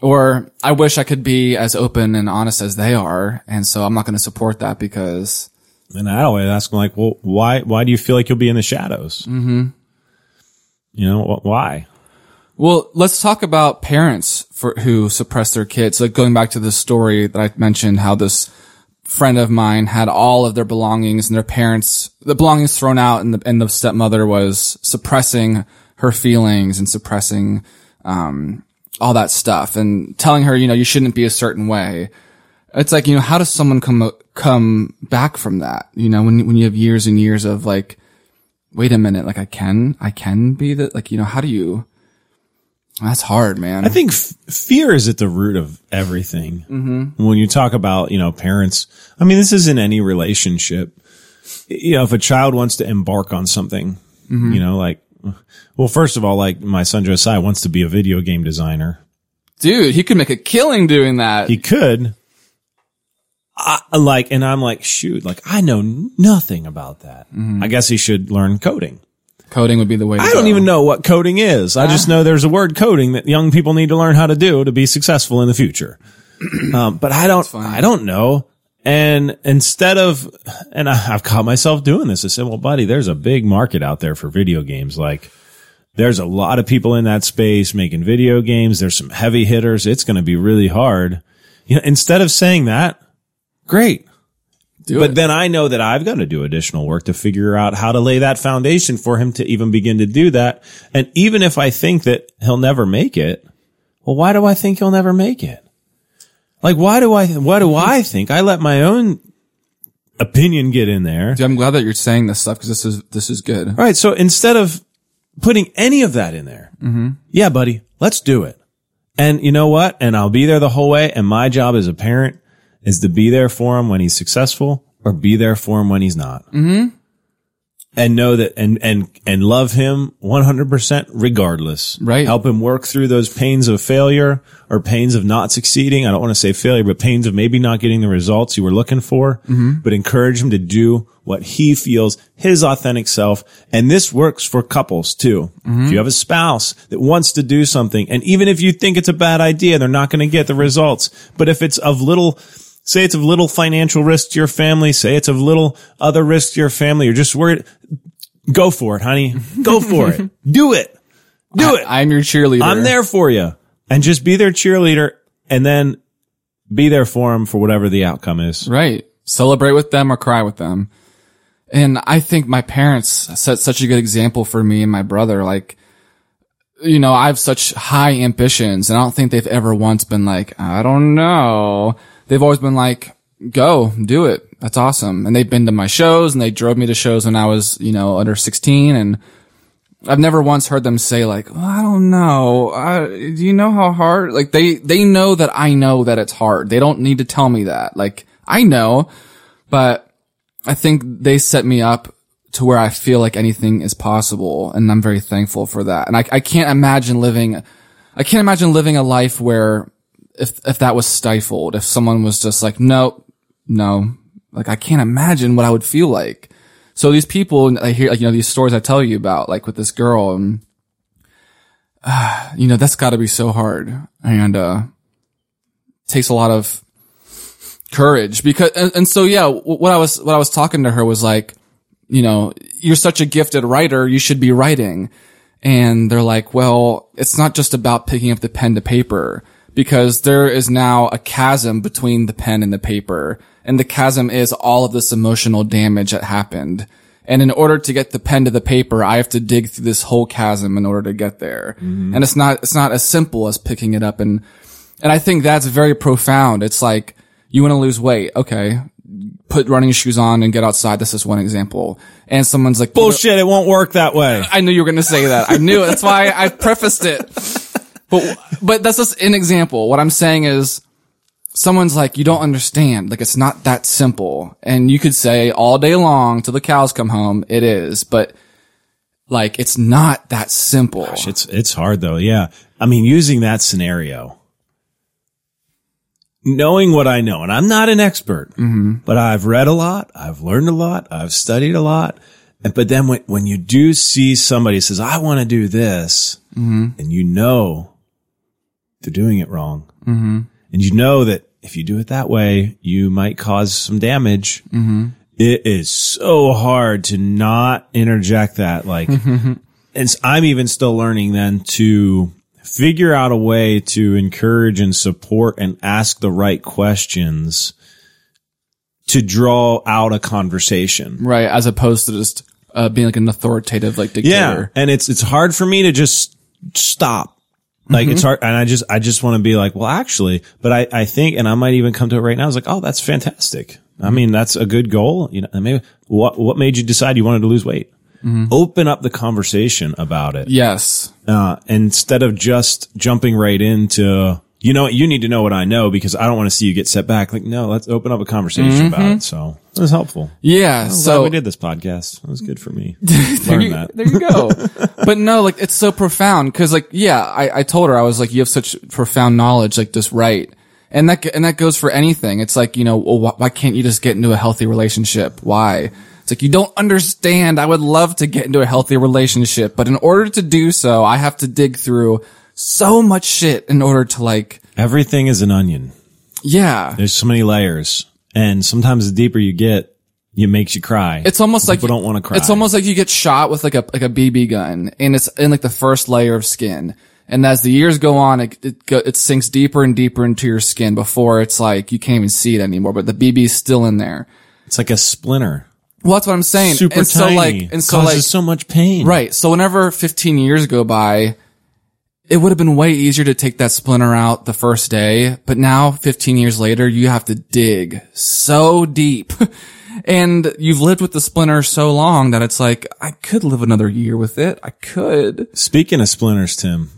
[0.00, 3.42] Or I wish I could be as open and honest as they are.
[3.46, 5.50] And so I'm not going to support that because
[5.94, 8.48] And I always ask them like, well, why, why do you feel like you'll be
[8.48, 9.22] in the shadows?
[9.22, 9.68] Mm-hmm.
[10.92, 11.86] You know, wh- why?
[12.58, 16.00] Well, let's talk about parents for who suppress their kids.
[16.00, 18.50] Like going back to the story that I mentioned, how this
[19.04, 23.20] friend of mine had all of their belongings and their parents, the belongings thrown out,
[23.20, 25.66] and the and the stepmother was suppressing
[25.96, 27.62] her feelings and suppressing
[28.06, 28.64] um,
[29.02, 32.08] all that stuff and telling her, you know, you shouldn't be a certain way.
[32.74, 35.90] It's like, you know, how does someone come come back from that?
[35.94, 37.98] You know, when when you have years and years of like,
[38.72, 41.48] wait a minute, like I can I can be that, like you know, how do
[41.48, 41.84] you?
[43.02, 43.84] That's hard, man.
[43.84, 46.60] I think f- fear is at the root of everything.
[46.68, 47.24] Mm-hmm.
[47.26, 48.86] When you talk about, you know, parents,
[49.20, 50.98] I mean, this is in any relationship.
[51.68, 53.98] You know, if a child wants to embark on something,
[54.30, 55.02] you know, like,
[55.76, 58.98] well, first of all, like my son Josiah wants to be a video game designer.
[59.60, 61.48] dude, he could make a killing doing that.
[61.48, 62.14] He could.
[63.58, 65.80] I, like, and I'm like, shoot, like I know
[66.18, 67.26] nothing about that.
[67.62, 69.00] I guess he should learn coding.
[69.56, 70.18] Coding would be the way.
[70.18, 71.78] To I don't even know what coding is.
[71.78, 74.36] I just know there's a word coding that young people need to learn how to
[74.36, 75.98] do to be successful in the future.
[76.74, 78.48] um, but I don't, I don't know.
[78.84, 80.28] And instead of,
[80.72, 82.22] and I, I've caught myself doing this.
[82.22, 84.98] I said, well, buddy, there's a big market out there for video games.
[84.98, 85.30] Like
[85.94, 88.78] there's a lot of people in that space making video games.
[88.78, 89.86] There's some heavy hitters.
[89.86, 91.22] It's going to be really hard.
[91.64, 93.00] You know, instead of saying that,
[93.66, 94.06] great.
[94.86, 95.14] Do But it.
[95.16, 98.00] then I know that I've got to do additional work to figure out how to
[98.00, 100.62] lay that foundation for him to even begin to do that.
[100.94, 103.46] And even if I think that he'll never make it,
[104.04, 105.62] well, why do I think he'll never make it?
[106.62, 109.20] Like, why do I, why do I think I let my own
[110.20, 111.34] opinion get in there?
[111.34, 113.68] Dude, I'm glad that you're saying this stuff because this is this is good.
[113.68, 113.96] All right.
[113.96, 114.80] So instead of
[115.42, 117.10] putting any of that in there, mm-hmm.
[117.30, 118.58] yeah, buddy, let's do it.
[119.18, 119.96] And you know what?
[120.00, 121.10] And I'll be there the whole way.
[121.10, 122.40] And my job as a parent
[122.86, 126.00] is to be there for him when he's successful or be there for him when
[126.00, 126.46] he's not.
[126.46, 126.96] Mm-hmm.
[127.98, 131.98] And know that and, and, and love him 100% regardless.
[131.98, 132.26] Right.
[132.26, 136.06] Help him work through those pains of failure or pains of not succeeding.
[136.06, 138.62] I don't want to say failure, but pains of maybe not getting the results you
[138.64, 139.40] were looking for,
[139.82, 143.42] but encourage him to do what he feels his authentic self.
[143.72, 145.50] And this works for couples too.
[145.86, 148.98] If you have a spouse that wants to do something, and even if you think
[148.98, 151.30] it's a bad idea, they're not going to get the results.
[151.38, 152.38] But if it's of little,
[152.86, 156.54] say it's of little financial risk to your family, say it's of little other risk
[156.54, 157.64] to your family, you're just worried,
[158.50, 159.34] go for it, honey.
[159.60, 160.30] Go for it.
[160.50, 160.96] Do it.
[161.54, 161.84] Do it.
[161.86, 162.62] I'm your cheerleader.
[162.62, 163.52] I'm there for you.
[163.90, 165.12] And just be their cheerleader
[165.48, 166.00] and then
[166.72, 168.68] be there for them for whatever the outcome is.
[168.68, 169.06] Right.
[169.24, 170.90] Celebrate with them or cry with them.
[171.72, 175.44] And I think my parents set such a good example for me and my brother.
[175.44, 175.76] Like,
[176.82, 180.24] you know, I have such high ambitions and I don't think they've ever once been
[180.24, 181.96] like, I don't know.
[182.28, 183.16] They've always been like,
[183.50, 184.48] go, do it.
[184.60, 185.26] That's awesome.
[185.26, 187.78] And they've been to my shows and they drove me to shows when I was,
[187.80, 189.18] you know, under 16 and
[190.06, 192.70] I've never once heard them say like, well, I don't know.
[192.70, 194.32] Uh, do you know how hard?
[194.32, 196.70] Like they, they know that I know that it's hard.
[196.70, 197.96] They don't need to tell me that.
[197.96, 199.10] Like I know,
[199.68, 200.10] but
[200.64, 202.14] I think they set me up
[202.52, 204.72] to where I feel like anything is possible.
[204.72, 206.08] And I'm very thankful for that.
[206.08, 207.62] And I, I can't imagine living,
[208.14, 209.90] I can't imagine living a life where
[210.38, 213.24] if, if that was stifled, if someone was just like, no,
[213.66, 214.14] no,
[214.52, 216.50] like I can't imagine what I would feel like.
[216.94, 219.66] So these people, I hear, like, you know, these stories I tell you about, like
[219.66, 220.60] with this girl and,
[222.02, 224.08] uh, you know, that's gotta be so hard.
[224.22, 224.82] And, uh,
[226.06, 226.82] takes a lot of
[227.92, 231.04] courage because, and, and so yeah, what I was, what I was talking to her
[231.04, 231.54] was like,
[232.08, 235.10] you know, you're such a gifted writer, you should be writing.
[235.62, 239.42] And they're like, well, it's not just about picking up the pen to paper
[239.76, 243.38] because there is now a chasm between the pen and the paper.
[243.62, 246.86] And the chasm is all of this emotional damage that happened.
[247.26, 249.84] And in order to get the pen to the paper, I have to dig through
[249.84, 251.76] this whole chasm in order to get there.
[251.78, 252.14] Mm-hmm.
[252.14, 254.18] And it's not, it's not as simple as picking it up.
[254.18, 254.40] And,
[255.02, 256.62] and I think that's very profound.
[256.62, 257.14] It's like,
[257.50, 258.30] you want to lose weight.
[258.34, 258.80] Okay.
[259.50, 261.00] Put running shoes on and get outside.
[261.00, 262.00] This is one example.
[262.28, 263.38] And someone's like, Bullshit.
[263.38, 264.42] It won't work that way.
[264.50, 265.50] I knew you were going to say that.
[265.50, 265.86] I knew it.
[265.86, 267.28] That's why I prefaced it.
[268.08, 269.88] But, but that's just an example.
[269.88, 270.80] What I'm saying is
[271.56, 273.10] someone's like, you don't understand.
[273.10, 274.56] Like it's not that simple.
[274.62, 277.44] And you could say all day long till the cows come home.
[277.48, 278.34] It is, but
[279.28, 281.08] like it's not that simple.
[281.12, 282.16] It's, it's hard though.
[282.16, 282.48] Yeah.
[282.78, 284.38] I mean, using that scenario,
[286.44, 288.96] knowing what I know, and I'm not an expert, mm-hmm.
[289.04, 292.18] but I've read a lot, I've learned a lot, I've studied a lot.
[292.62, 296.38] And, but then when, when you do see somebody says, I want to do this,
[296.54, 296.88] mm-hmm.
[296.98, 297.95] and you know
[299.06, 299.90] they're doing it wrong.
[300.04, 300.40] Mm-hmm.
[300.72, 304.62] And you know that if you do it that way, you might cause some damage.
[304.64, 305.08] Mm-hmm.
[305.38, 308.86] It is so hard to not interject that.
[308.86, 309.54] Like, mm-hmm.
[309.94, 315.56] and I'm even still learning then to figure out a way to encourage and support
[315.58, 317.74] and ask the right questions
[319.08, 321.18] to draw out a conversation.
[321.20, 321.46] Right.
[321.46, 322.42] As opposed to just
[322.74, 324.72] uh, being like an authoritative like dictator.
[324.74, 324.82] Yeah.
[324.82, 326.36] And it's, it's hard for me to just
[326.74, 327.35] stop.
[327.88, 328.26] Like it's mm-hmm.
[328.26, 328.38] hard.
[328.42, 331.36] And I just, I just want to be like, well, actually, but I, I think,
[331.36, 332.44] and I might even come to it right now.
[332.44, 333.78] I was like, oh, that's fantastic.
[333.98, 334.14] I mm-hmm.
[334.14, 335.28] mean, that's a good goal.
[335.30, 337.92] You know, maybe what, what made you decide you wanted to lose weight?
[338.18, 338.46] Mm-hmm.
[338.50, 340.48] Open up the conversation about it.
[340.48, 341.12] Yes.
[341.28, 345.64] Uh, instead of just jumping right into, you know, you need to know what I
[345.64, 347.32] know because I don't want to see you get set back.
[347.32, 349.18] Like, no, let's open up a conversation about mm-hmm.
[349.18, 349.22] it.
[349.22, 350.28] So it was helpful.
[350.40, 350.86] Yeah.
[350.86, 352.24] I'm so we did this podcast.
[352.24, 352.96] It was good for me.
[353.00, 354.50] there you, there you go.
[355.04, 358.18] but no, like it's so profound because like yeah, I, I told her I was
[358.18, 360.52] like you have such profound knowledge, like just right,
[360.90, 362.40] and that and that goes for anything.
[362.40, 365.44] It's like you know well, wh- why can't you just get into a healthy relationship?
[365.44, 365.92] Why?
[366.22, 367.60] It's like you don't understand.
[367.60, 371.04] I would love to get into a healthy relationship, but in order to do so,
[371.04, 372.24] I have to dig through
[372.56, 375.92] so much shit in order to like Everything is an onion.
[376.42, 376.94] yeah.
[376.96, 378.06] There's so many layers.
[378.34, 379.96] And sometimes the deeper you get,
[380.36, 381.22] it makes you cry.
[381.24, 382.36] It's almost like People don't wanna cry.
[382.36, 385.28] It's almost like you get shot with like a like a BB gun, and it's
[385.38, 386.94] in like the first layer of skin.
[387.28, 390.46] And as the years go on, it it, go, it sinks deeper and deeper into
[390.46, 392.92] your skin before it's like you can't even see it anymore.
[392.92, 394.26] But the BB's still in there.
[394.66, 395.66] it's like a splinter.
[396.02, 396.74] Well, that's what I'm saying.
[396.74, 397.34] Super and tiny.
[397.34, 399.06] so like, and so causes like, so much pain.
[399.06, 399.32] right.
[399.34, 401.36] So whenever 15 years go by,
[402.28, 405.36] it would have been way easier to take that splinter out the first day.
[405.46, 409.32] But now, 15 years later, you have to dig so deep.
[410.04, 413.88] And you've lived with the splinter so long that it's like, I could live another
[413.88, 414.58] year with it.
[414.62, 415.48] I could.
[415.56, 416.90] Speaking of splinters, Tim,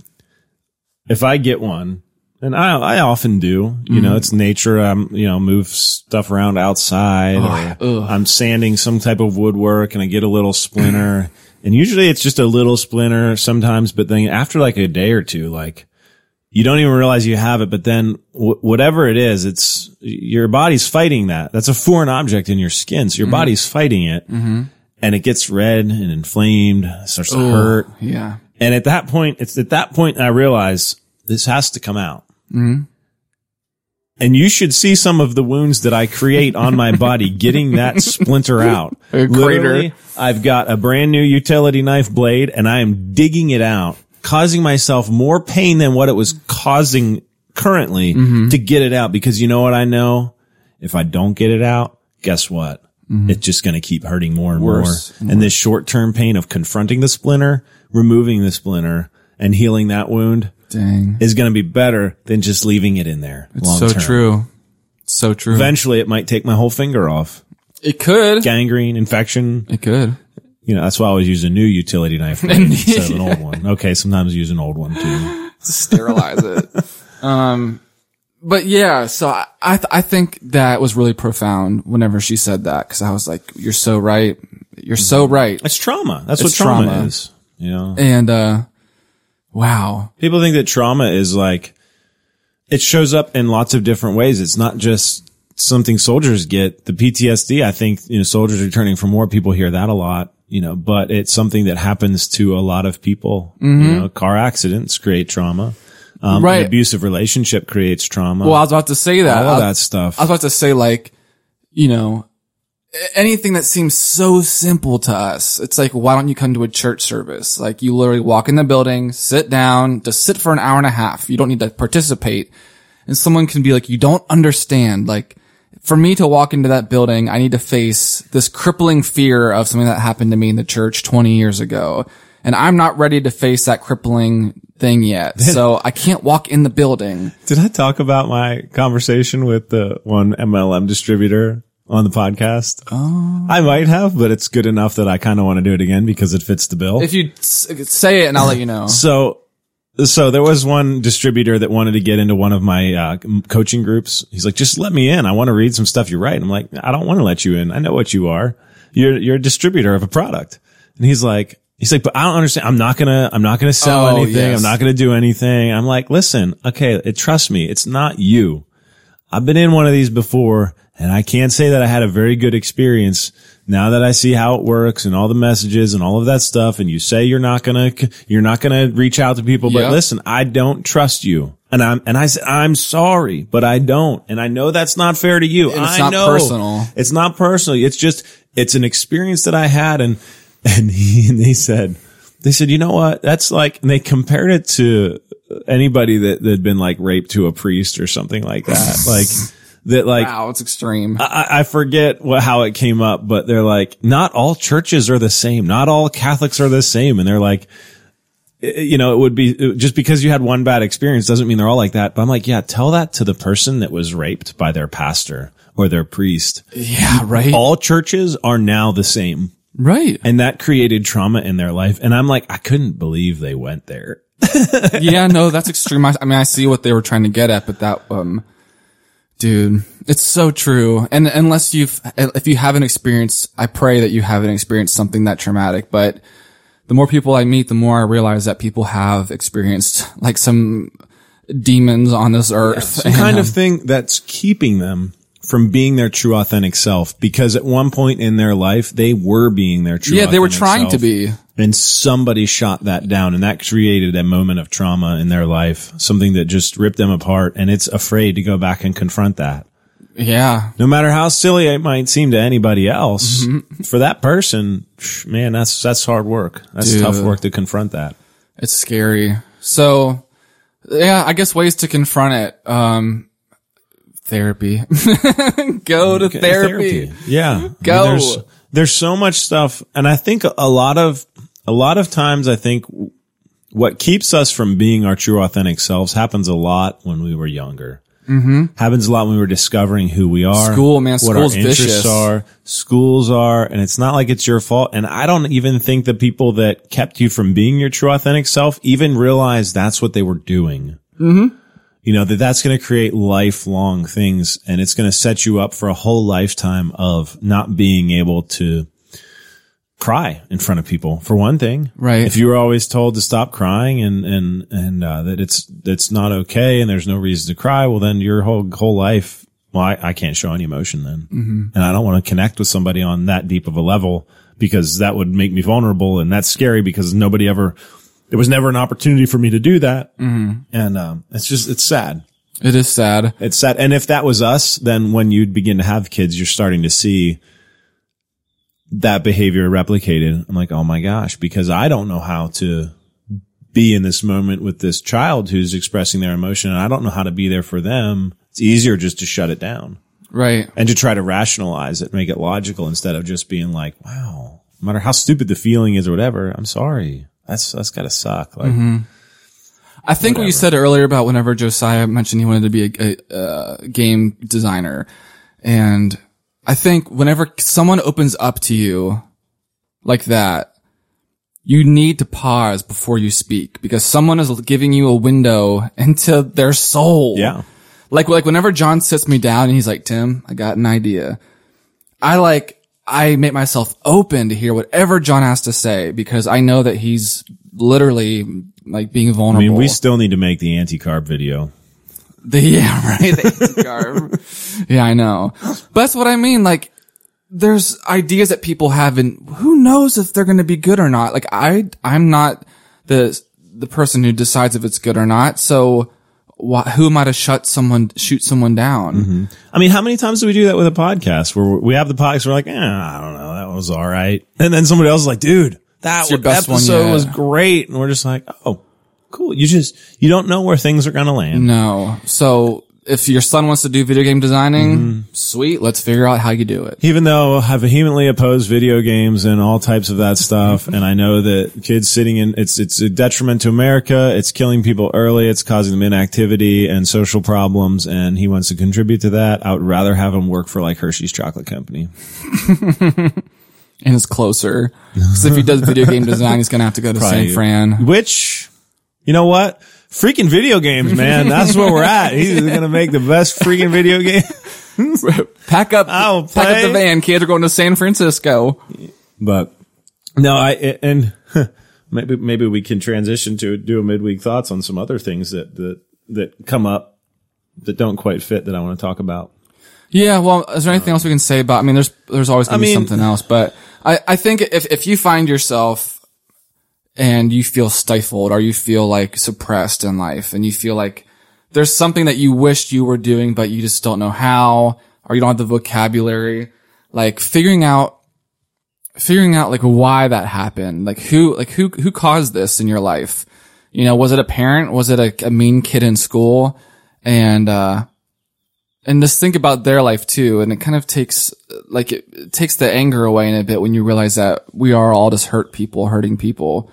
[1.09, 2.03] if I get one,
[2.43, 3.63] and I I often do, you
[3.95, 4.01] Mm-hmm.
[4.03, 4.81] know, it's nature.
[4.81, 10.03] I'm you know move stuff around outside, or I'm sanding some type of woodwork, and
[10.03, 11.31] I get a little splinter.
[11.63, 15.23] and usually it's just a little splinter sometimes, but then after like a day or
[15.23, 15.87] two, like
[16.51, 17.71] you don't even realize you have it.
[17.71, 21.53] But then w- whatever it is, it's your body's fighting that.
[21.53, 23.33] That's a foreign object in your skin, so your mm-hmm.
[23.33, 24.29] body's fighting it.
[24.29, 24.63] Mm-hmm.
[25.01, 27.89] And it gets red and inflamed, starts to hurt.
[28.01, 28.39] Yeah.
[28.59, 32.25] And at that point, it's at that point I realize this has to come out.
[32.53, 32.83] Mm-hmm.
[34.21, 37.73] And you should see some of the wounds that I create on my body getting
[37.73, 38.97] that splinter out.
[39.13, 43.97] Literally, I've got a brand new utility knife blade and I am digging it out,
[44.23, 47.23] causing myself more pain than what it was causing
[47.55, 48.49] currently mm-hmm.
[48.49, 49.13] to get it out.
[49.13, 50.35] Because you know what I know?
[50.81, 52.83] If I don't get it out, guess what?
[53.11, 53.31] Mm-hmm.
[53.31, 55.33] It's just going to keep hurting more and Worse more.
[55.33, 60.09] And this short term pain of confronting the splinter, removing the splinter and healing that
[60.09, 61.17] wound Dang.
[61.21, 63.49] is going to be better than just leaving it in there.
[63.55, 64.03] It's long so term.
[64.03, 64.45] true.
[65.07, 65.55] So true.
[65.55, 67.43] Eventually it might take my whole finger off.
[67.83, 68.43] it could.
[68.43, 69.67] Gangrene, infection.
[69.71, 70.17] It could.
[70.63, 73.41] You know, that's why I always use a new utility knife instead of an old
[73.41, 73.67] one.
[73.69, 73.95] Okay.
[73.95, 75.01] Sometimes use an old one too.
[75.61, 76.69] to sterilize it.
[77.25, 77.81] Um,
[78.43, 82.65] but yeah, so I, I, th- I think that was really profound whenever she said
[82.65, 82.89] that.
[82.89, 84.37] Cause I was like, you're so right.
[84.77, 85.61] You're so right.
[85.65, 86.23] It's trauma.
[86.27, 87.07] That's It's what trauma, trauma.
[87.07, 87.31] is.
[87.57, 88.63] You know, And, uh,
[89.53, 90.13] wow.
[90.19, 91.75] people think that trauma is like,
[92.69, 94.41] it shows up in lots of different ways.
[94.41, 96.85] It's not just something soldiers get.
[96.85, 100.35] The PTSD, I think, you know, soldiers returning from war, people hear that a lot,
[100.49, 103.55] you know, but it's something that happens to a lot of people.
[103.61, 105.75] You know, car accidents create trauma.
[106.21, 106.61] Um, Right.
[106.61, 108.45] An abusive relationship creates trauma.
[108.45, 109.47] Well, I was about to say that.
[109.47, 110.19] all I, that stuff.
[110.19, 111.13] I was about to say like,
[111.71, 112.28] you know,
[113.15, 115.61] anything that seems so simple to us.
[115.61, 117.61] It's like, why don't you come to a church service?
[117.61, 120.87] Like you literally walk in the building, sit down, just sit for an hour and
[120.87, 121.29] a half.
[121.29, 122.51] You don't need to participate.
[123.07, 125.07] And someone can be like, you don't understand.
[125.07, 125.37] Like
[125.81, 129.69] for me to walk into that building, I need to face this crippling fear of
[129.69, 132.07] something that happened to me in the church 20 years ago.
[132.45, 135.41] And I'm not ready to face that crippling thing yet.
[135.49, 137.33] So I can't walk in the building.
[137.47, 142.83] Did I talk about my conversation with the one MLM distributor on the podcast?
[142.93, 143.47] Oh.
[143.49, 145.81] I might have, but it's good enough that I kind of want to do it
[145.81, 147.01] again because it fits the bill.
[147.03, 148.87] If you s- say it and I'll let you know.
[148.87, 149.43] so,
[150.05, 153.17] so there was one distributor that wanted to get into one of my uh,
[153.49, 154.25] coaching groups.
[154.31, 155.27] He's like, just let me in.
[155.27, 156.41] I want to read some stuff you write.
[156.41, 157.73] I'm like, I don't want to let you in.
[157.73, 158.57] I know what you are.
[158.93, 160.59] You're, you're a distributor of a product.
[160.97, 162.67] And he's like, He's like, but I don't understand.
[162.67, 164.35] I'm not gonna, I'm not gonna sell Oh, anything.
[164.35, 164.57] yes.
[164.57, 165.71] I'm not gonna do anything.
[165.73, 168.67] I'm like, listen, okay, it, trust me, it's not you.
[169.31, 172.09] I've been in one of these before and I can't say that I had a
[172.09, 173.33] very good experience.
[173.71, 176.41] Now that I see how it works and all the messages and all of that
[176.41, 177.93] stuff and you say you're not gonna,
[178.27, 179.91] you're not gonna reach out to people, but Yep.
[179.93, 181.55] listen, I don't trust you.
[181.71, 184.25] And I'm, and I said, I'm sorry, but I don't.
[184.27, 185.71] And I know that's not fair to you.
[185.71, 186.27] And it's I not know.
[186.29, 186.87] personal.
[186.97, 187.85] It's not personal.
[187.85, 188.25] It's just,
[188.57, 190.01] it's an experience that I had.
[190.01, 190.17] And,
[190.65, 191.97] and he, and they said,
[192.41, 193.21] they said, you know what?
[193.21, 195.21] That's like, and they compared it to
[195.67, 199.05] anybody that, that had been like raped to a priest or something like that.
[199.07, 199.27] like,
[199.87, 201.17] that like, Wow, it's extreme.
[201.21, 205.19] I, I forget what, how it came up, but they're like, not all churches are
[205.19, 205.67] the same.
[205.67, 207.19] Not all Catholics are the same.
[207.19, 207.67] And they're like,
[208.63, 211.59] eh, you know, it would be just because you had one bad experience doesn't mean
[211.59, 212.15] they're all like that.
[212.15, 215.53] But I'm like, yeah, tell that to the person that was raped by their pastor
[215.77, 216.65] or their priest.
[216.73, 217.55] yeah, right.
[217.55, 219.53] All churches are now the same.
[219.77, 220.21] right.
[220.25, 222.01] And that created trauma in their life.
[222.03, 224.23] And I'm like, I couldn't believe they went there.
[225.01, 226.05] yeah, no, that's extreme.
[226.05, 228.45] I, I mean, I see what they were trying to get at, but that, um,
[229.39, 231.09] dude, it's so true.
[231.11, 235.39] And unless you've, if you haven't experienced, I pray that you haven't experienced something that
[235.39, 236.21] traumatic, but
[236.89, 240.91] the more people I meet, the more I realize that people have experienced like some
[241.49, 242.85] demons on this earth.
[242.85, 245.13] Some kind of thing that's keeping them
[245.49, 249.51] from being their true authentic self because at one point in their life they were
[249.51, 251.29] being their true yeah, they were trying to be.
[251.57, 255.93] and somebody shot that down and that created a moment of trauma in their life
[255.99, 259.67] something that just ripped them apart and it's afraid to go back and confront that
[260.15, 260.73] Yeah.
[260.79, 263.47] no matter how silly it might seem to anybody else
[263.85, 264.85] for that person
[265.27, 267.03] man that's that's hard work that's Dude.
[267.03, 268.15] tough work to confront that
[268.59, 269.37] It's scary.
[269.61, 270.27] So,
[270.91, 272.61] yeah, I guess ways to confront it.
[272.69, 273.29] Um,
[274.29, 274.79] therapy.
[275.85, 277.13] Go to therapy.
[277.27, 277.51] Yeah.
[277.51, 278.05] I mean, Go.
[278.05, 278.39] there's,
[278.73, 279.83] there's so much stuff.
[279.95, 281.25] And I think a lot of,
[281.67, 282.85] a lot of times I think
[283.73, 287.47] what keeps us from being our true authentic selves happens a lot when we were
[287.47, 288.03] younger.
[288.29, 288.67] Mm-hmm.
[288.77, 290.73] Happens a lot when we were discovering who we are.
[290.73, 292.07] School, man, What school's our interests vicious.
[292.07, 292.45] are.
[292.65, 293.65] Schools are.
[293.65, 294.91] And it's not like it's your fault.
[294.93, 298.47] And I don't even think the people that kept you from being your true authentic
[298.47, 300.99] self even realized that's what they were doing
[302.09, 305.61] you know, that that's going to create lifelong things and it's going to set you
[305.61, 308.87] up for a whole lifetime of not being able to
[309.99, 311.93] cry in front of people for one thing.
[311.97, 312.23] Right.
[312.23, 316.11] If you were always told to stop crying and, and, and, uh, that it's, it's
[316.11, 319.45] not okay and there's no reason to cry, well, then your whole, whole life,
[319.75, 321.29] well, I, I can't show any emotion then.
[321.75, 324.97] And I don't want to connect with somebody on that deep of a level because
[324.97, 327.75] that would make me vulnerable and that's scary because nobody ever,
[328.29, 330.13] there was never an opportunity for me to do that.
[330.19, 332.25] And, um, it's just, it's sad.
[332.61, 333.35] It is sad.
[333.41, 333.77] It's sad.
[333.77, 336.91] And if that was us, then when you'd begin to have kids, you're starting to
[336.91, 337.39] see
[338.91, 340.45] that behavior replicated.
[340.49, 342.91] I'm like, oh my gosh, because I don't know how to
[343.73, 346.71] be in this moment with this child who's expressing their emotion.
[346.71, 348.35] And I don't know how to be there for them.
[348.51, 349.99] It's easier just to shut it down
[350.31, 350.69] Right.
[350.75, 354.63] and to try to rationalize it, make it logical instead of just being like, wow,
[354.81, 357.27] no matter how stupid the feeling is or whatever, I'm sorry.
[357.49, 358.57] That's, that's gotta suck.
[358.57, 358.73] Like,
[360.05, 363.17] I think what you said earlier about whenever Josiah mentioned he wanted to be a,
[363.31, 365.07] a, uh game designer,
[365.63, 366.17] and
[366.67, 369.23] I think whenever someone opens up to you
[370.05, 370.75] like that,
[371.65, 376.43] you need to pause before you speak because someone is giving you a window into
[376.43, 377.37] their soul.
[377.39, 377.63] yeah.
[378.11, 381.39] Like, like whenever John sits me down and he's like, Tim, I got an idea.
[382.23, 382.78] I like,
[383.09, 386.97] I make myself open to hear whatever John has to say because I know that
[386.97, 387.43] he's
[387.73, 389.65] literally like being vulnerable.
[389.65, 391.73] I mean, we still need to make the anti-carb video.
[392.45, 393.35] The, yeah, right.
[393.35, 394.41] The garb.
[394.89, 395.53] yeah, I know.
[395.63, 396.63] But that's what I mean.
[396.63, 396.93] Like,
[397.51, 401.09] there's ideas that people have and who knows if they're going to be good or
[401.09, 401.33] not.
[401.33, 402.67] Like, I, I'm not
[403.07, 403.41] the,
[403.75, 405.59] the person who decides if it's good or not.
[405.59, 406.13] So
[406.59, 409.49] why, who am I to shut someone, shoot someone down?
[409.73, 412.09] I mean, how many times do we do that with a podcast where we have
[412.09, 412.47] the podcast?
[412.47, 413.55] We're like, eh, I don't know.
[413.55, 414.47] That was all right.
[414.59, 417.13] And then somebody else is like, dude, that your best one episode yet.
[417.13, 417.89] was great.
[417.89, 418.83] And we're just like, oh,
[419.31, 419.55] cool.
[419.55, 421.67] You just, you don't know where things are going to land.
[421.67, 422.19] No.
[422.25, 425.21] So if your son wants to do video game designing, mm-hmm.
[425.33, 425.81] sweet.
[425.83, 426.99] Let's figure out how you do it.
[427.03, 431.15] Even though I vehemently oppose video games and all types of that stuff, and I
[431.15, 434.37] know that kids sitting in it's it's a detriment to America.
[434.37, 435.49] It's killing people early.
[435.49, 438.07] It's causing them inactivity and social problems.
[438.07, 439.65] And he wants to contribute to that.
[439.65, 442.09] I would rather have him work for like Hershey's Chocolate Company.
[444.05, 444.93] And it's closer.
[445.15, 447.47] Because if he does video game design, he's going to have to go to Probably.
[447.49, 448.07] San Fran.
[448.07, 448.71] Which,
[449.25, 449.83] you know what?
[450.11, 451.49] Freaking video games, man.
[451.49, 452.33] That's where we're at.
[452.33, 454.43] He's going to make the best freaking video game.
[455.67, 457.21] Pack up, I'll pack up the van.
[457.21, 458.83] Kids are going to San Francisco.
[459.41, 459.73] But
[460.37, 461.33] no, I, and
[462.11, 465.77] maybe maybe we can transition to do a midweek thoughts on some other things that
[465.77, 466.01] that
[466.31, 467.19] that come up
[467.83, 469.53] that don't quite fit that I want to talk about.
[470.11, 471.79] Yeah, well, is there anything else we can say about?
[471.79, 474.63] I mean, there's there's always going to be mean- something else, but I I think
[474.63, 476.18] if if you find yourself
[477.19, 481.27] and you feel stifled or you feel like suppressed in life and you feel like
[481.73, 485.35] there's something that you wished you were doing but you just don't know how or
[485.35, 486.73] you don't have the vocabulary,
[487.13, 488.21] like figuring out
[489.17, 493.01] figuring out like why that happened, like who like who who caused this in your
[493.01, 493.45] life.
[493.91, 494.93] You know, was it a parent?
[494.93, 496.79] Was it a, a mean kid in school?
[497.25, 498.07] And uh
[499.05, 500.61] and just think about their life too.
[500.61, 501.55] And it kind of takes,
[501.89, 504.93] like, it, it takes the anger away in a bit when you realize that we
[504.93, 506.93] are all just hurt people, hurting people.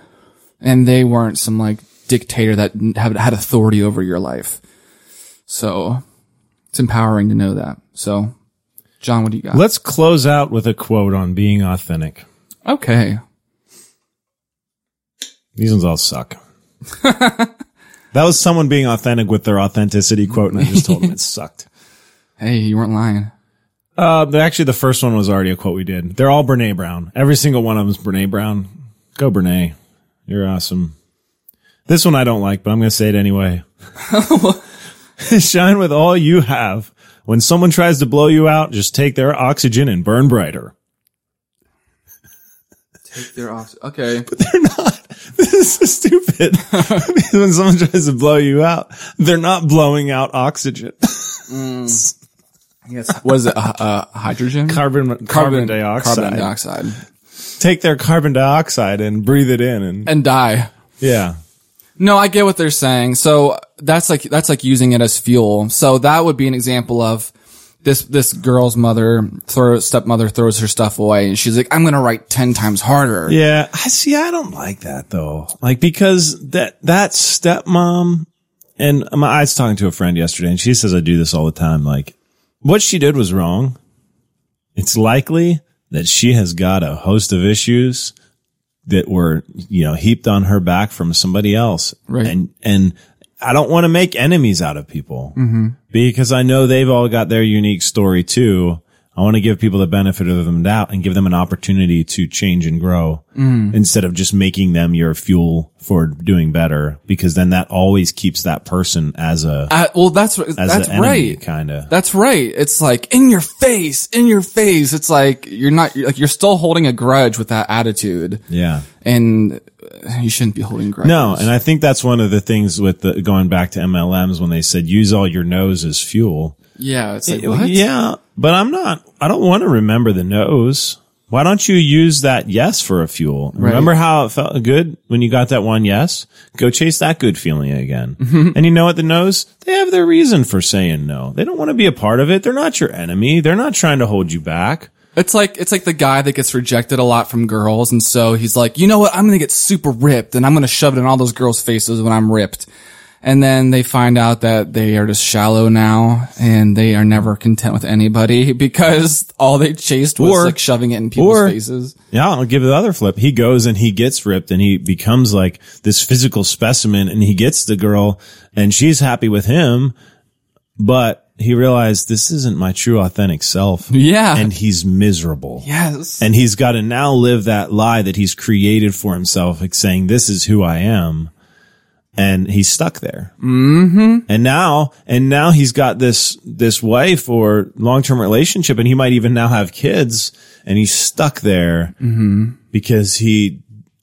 [0.65, 4.59] And they weren't some like dictator that had, had authority over your life.
[5.45, 6.03] So
[6.69, 7.77] it's empowering to know that.
[7.93, 8.35] So,
[8.99, 9.55] John, what do you got?
[9.55, 12.25] Let's close out with a quote on being authentic.
[12.65, 13.19] okay.
[15.55, 16.35] These ones all suck.
[17.03, 17.55] that
[18.13, 21.67] was someone being authentic with their authenticity quote, and I just told them it sucked.
[22.37, 23.31] Hey, you weren't lying.
[23.97, 26.17] Uh, actually, the first one was already a quote we did.
[26.17, 27.13] They're all Brene Brown.
[27.15, 28.67] Every single one of them is Brene Brown.
[29.13, 29.75] Go Brene.
[30.25, 30.95] You're awesome.
[31.87, 33.63] This one I don't like, but I'm going to say it anyway.
[35.39, 36.91] Shine with all you have.
[37.25, 40.75] When someone tries to blow you out, just take their oxygen and burn brighter.
[43.03, 43.75] Take their off.
[43.81, 44.23] Okay.
[44.29, 45.01] But they're not.
[45.37, 46.55] This is stupid.
[47.33, 50.91] When someone tries to blow you out, they're not blowing out oxygen.
[52.87, 53.23] Yes.
[53.23, 54.67] Was it uh, uh, hydrogen?
[54.67, 56.15] Carbon, carbon, dioxide.
[56.15, 56.85] Carbon dioxide.
[57.59, 60.69] Take their carbon dioxide and breathe it in and And die.
[60.99, 61.35] yeah.
[61.97, 63.15] No, I get what they're saying.
[63.15, 65.69] So that's like that's like using it as fuel.
[65.69, 67.31] So that would be an example of
[67.83, 72.01] this this girl's mother throw stepmother throws her stuff away and she's like, I'm gonna
[72.01, 73.31] write ten times harder.
[73.31, 74.13] Yeah, I see.
[74.15, 75.47] I don't like that though.
[75.61, 78.25] Like because that that stepmom,
[78.77, 81.33] and my, I was talking to a friend yesterday, and she says I do this
[81.33, 81.85] all the time.
[81.85, 82.13] Like
[82.59, 83.77] what she did was wrong.
[84.75, 85.61] It's likely
[85.91, 88.13] that she has got a host of issues
[88.87, 92.27] that were you know heaped on her back from somebody else, Right.
[92.27, 92.93] And and
[93.41, 95.69] I don't want to make enemies out of people mm-hmm.
[95.91, 98.81] because I know they've all got their unique story too.
[99.17, 102.03] I want to give people the benefit of the doubt and give them an opportunity
[102.03, 107.33] to change and grow instead of just making them your fuel for doing better because
[107.35, 111.39] then that always keeps that person as a, Uh, well, that's that's right.
[111.39, 111.89] kind of.
[111.89, 112.51] That's right.
[112.55, 114.91] It's like in your face, in your face.
[114.93, 118.81] It's like you're not like you're still holding a grudge with that attitude, Yeah.
[119.01, 121.09] and uh, you shouldn't be holding grudges.
[121.09, 124.39] No, and I think that's one of the things with the going back to MLMs
[124.41, 126.57] when they said use all your noes as fuel.
[126.77, 127.69] Yeah, it's like what?
[127.69, 129.07] Yeah, but I'm not.
[129.19, 130.99] I don't want to remember the noes.
[131.27, 133.51] Why don't you use that yes for a fuel?
[133.55, 136.27] Remember how it felt good when you got that one yes?
[136.55, 138.15] Go chase that good feeling again.
[138.25, 138.51] Mm-hmm.
[138.55, 138.95] And you know what?
[138.95, 141.31] The noes, they have their reason for saying no.
[141.31, 142.41] They don't want to be a part of it.
[142.43, 143.39] They're not your enemy.
[143.39, 144.89] They're not trying to hold you back.
[145.15, 148.33] It's like it's like the guy that gets rejected a lot from girls, and so
[148.33, 149.15] he's like, you know what?
[149.15, 152.01] I'm gonna get super ripped, and I'm gonna shove it in all those girls' faces
[152.01, 152.67] when I'm ripped.
[153.27, 157.35] And then they find out that they are just shallow now, and they are never
[157.35, 161.49] content with anybody because all they chased was Or- like shoving it in people's or-
[161.49, 161.95] faces.
[162.11, 163.17] Yeah, I'll give it the other flip.
[163.17, 167.33] He goes and he gets ripped and he becomes like this physical specimen and he
[167.33, 168.19] gets the girl
[168.55, 169.95] and she's happy with him,
[170.77, 173.89] but he realized this isn't my true authentic self.
[173.91, 174.37] Yeah.
[174.37, 175.63] And he's miserable.
[175.65, 176.21] Yes.
[176.21, 180.07] And he's got to now live that lie that he's created for himself, like saying,
[180.07, 181.31] this is who I am.
[182.17, 183.33] And he's stuck there.
[183.39, 184.19] Mm-hmm.
[184.29, 189.11] And now, and now he's got this, this wife or long-term relationship and he might
[189.13, 190.31] even now have kids
[190.65, 191.93] and he's stuck there
[192.71, 193.61] because he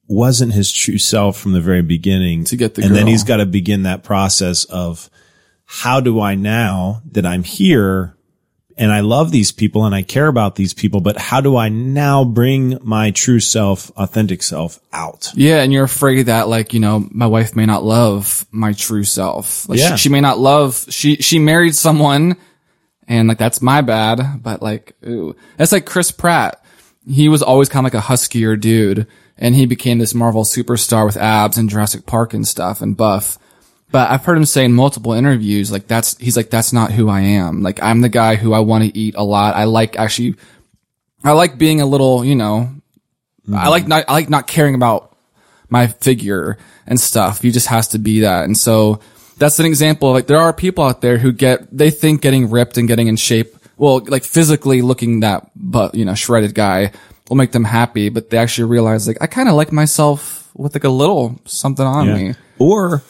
[0.09, 3.39] wasn't his true self from the very beginning To get the and then he's got
[3.39, 5.09] to begin that process of
[5.65, 8.15] how do I now that I'm here
[8.77, 11.69] and I love these people and I care about these people, but how do I
[11.69, 15.31] now bring my true self, authentic self out?
[15.35, 19.05] Yeah, and you're afraid that like, you know, my wife may not love my true
[19.05, 19.69] self.
[19.69, 19.97] Like Yeah.
[19.97, 22.37] she, she may not love she she married someone
[23.09, 25.37] and like that's my bad, but like ooh.
[25.57, 26.63] That's like Chris Pratt.
[27.09, 29.07] He was always kind of like a huskier dude
[29.37, 33.39] and he became this Marvel superstar with abs and Jurassic Park and stuff and buff.
[33.93, 37.09] But I've heard him say in multiple interviews, like that's, he's like, that's not who
[37.11, 37.63] I am.
[37.63, 39.55] Like I'm the guy who I want to eat a lot.
[39.55, 40.35] I like actually,
[41.23, 42.71] I like being a little, you know,
[43.55, 45.15] I like not, I like not caring about
[45.69, 47.43] my figure and stuff.
[47.43, 48.45] He just has to be that.
[48.45, 49.01] And so
[49.37, 50.11] that's an example.
[50.13, 53.17] Like there are people out there who get, they think getting ripped and getting in
[53.17, 56.93] shape, well, like physically looking that, but you know, shredded guy
[57.29, 60.75] will make them happy, but they actually realize like, I kind of like myself with
[60.75, 62.15] like a little something on Yeah.
[62.15, 62.35] me.
[62.59, 63.03] Or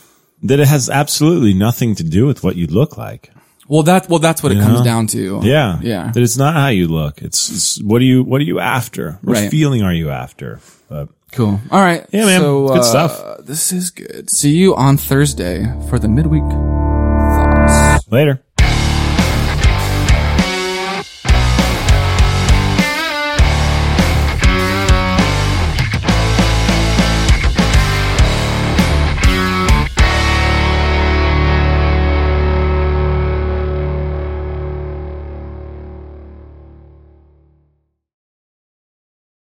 [0.43, 3.31] that it has absolutely nothing to do with what you look like.
[3.69, 4.85] Well, that well, that's what it comes know?
[4.85, 5.41] down to.
[5.43, 5.79] Yeah.
[5.83, 6.11] yeah.
[6.13, 7.23] That it's not how you look.
[7.23, 9.19] It's, it's what are you, what are you after?
[9.23, 9.51] What Right.
[9.51, 10.61] feeling are you after?
[10.89, 11.59] But Cool.
[11.71, 12.05] All right.
[12.13, 12.41] Yeah, man.
[12.43, 13.47] So, Good uh, stuff.
[13.47, 14.29] This is good.
[14.29, 18.07] See you on Thursday for the midweek thoughts.
[18.13, 18.43] later.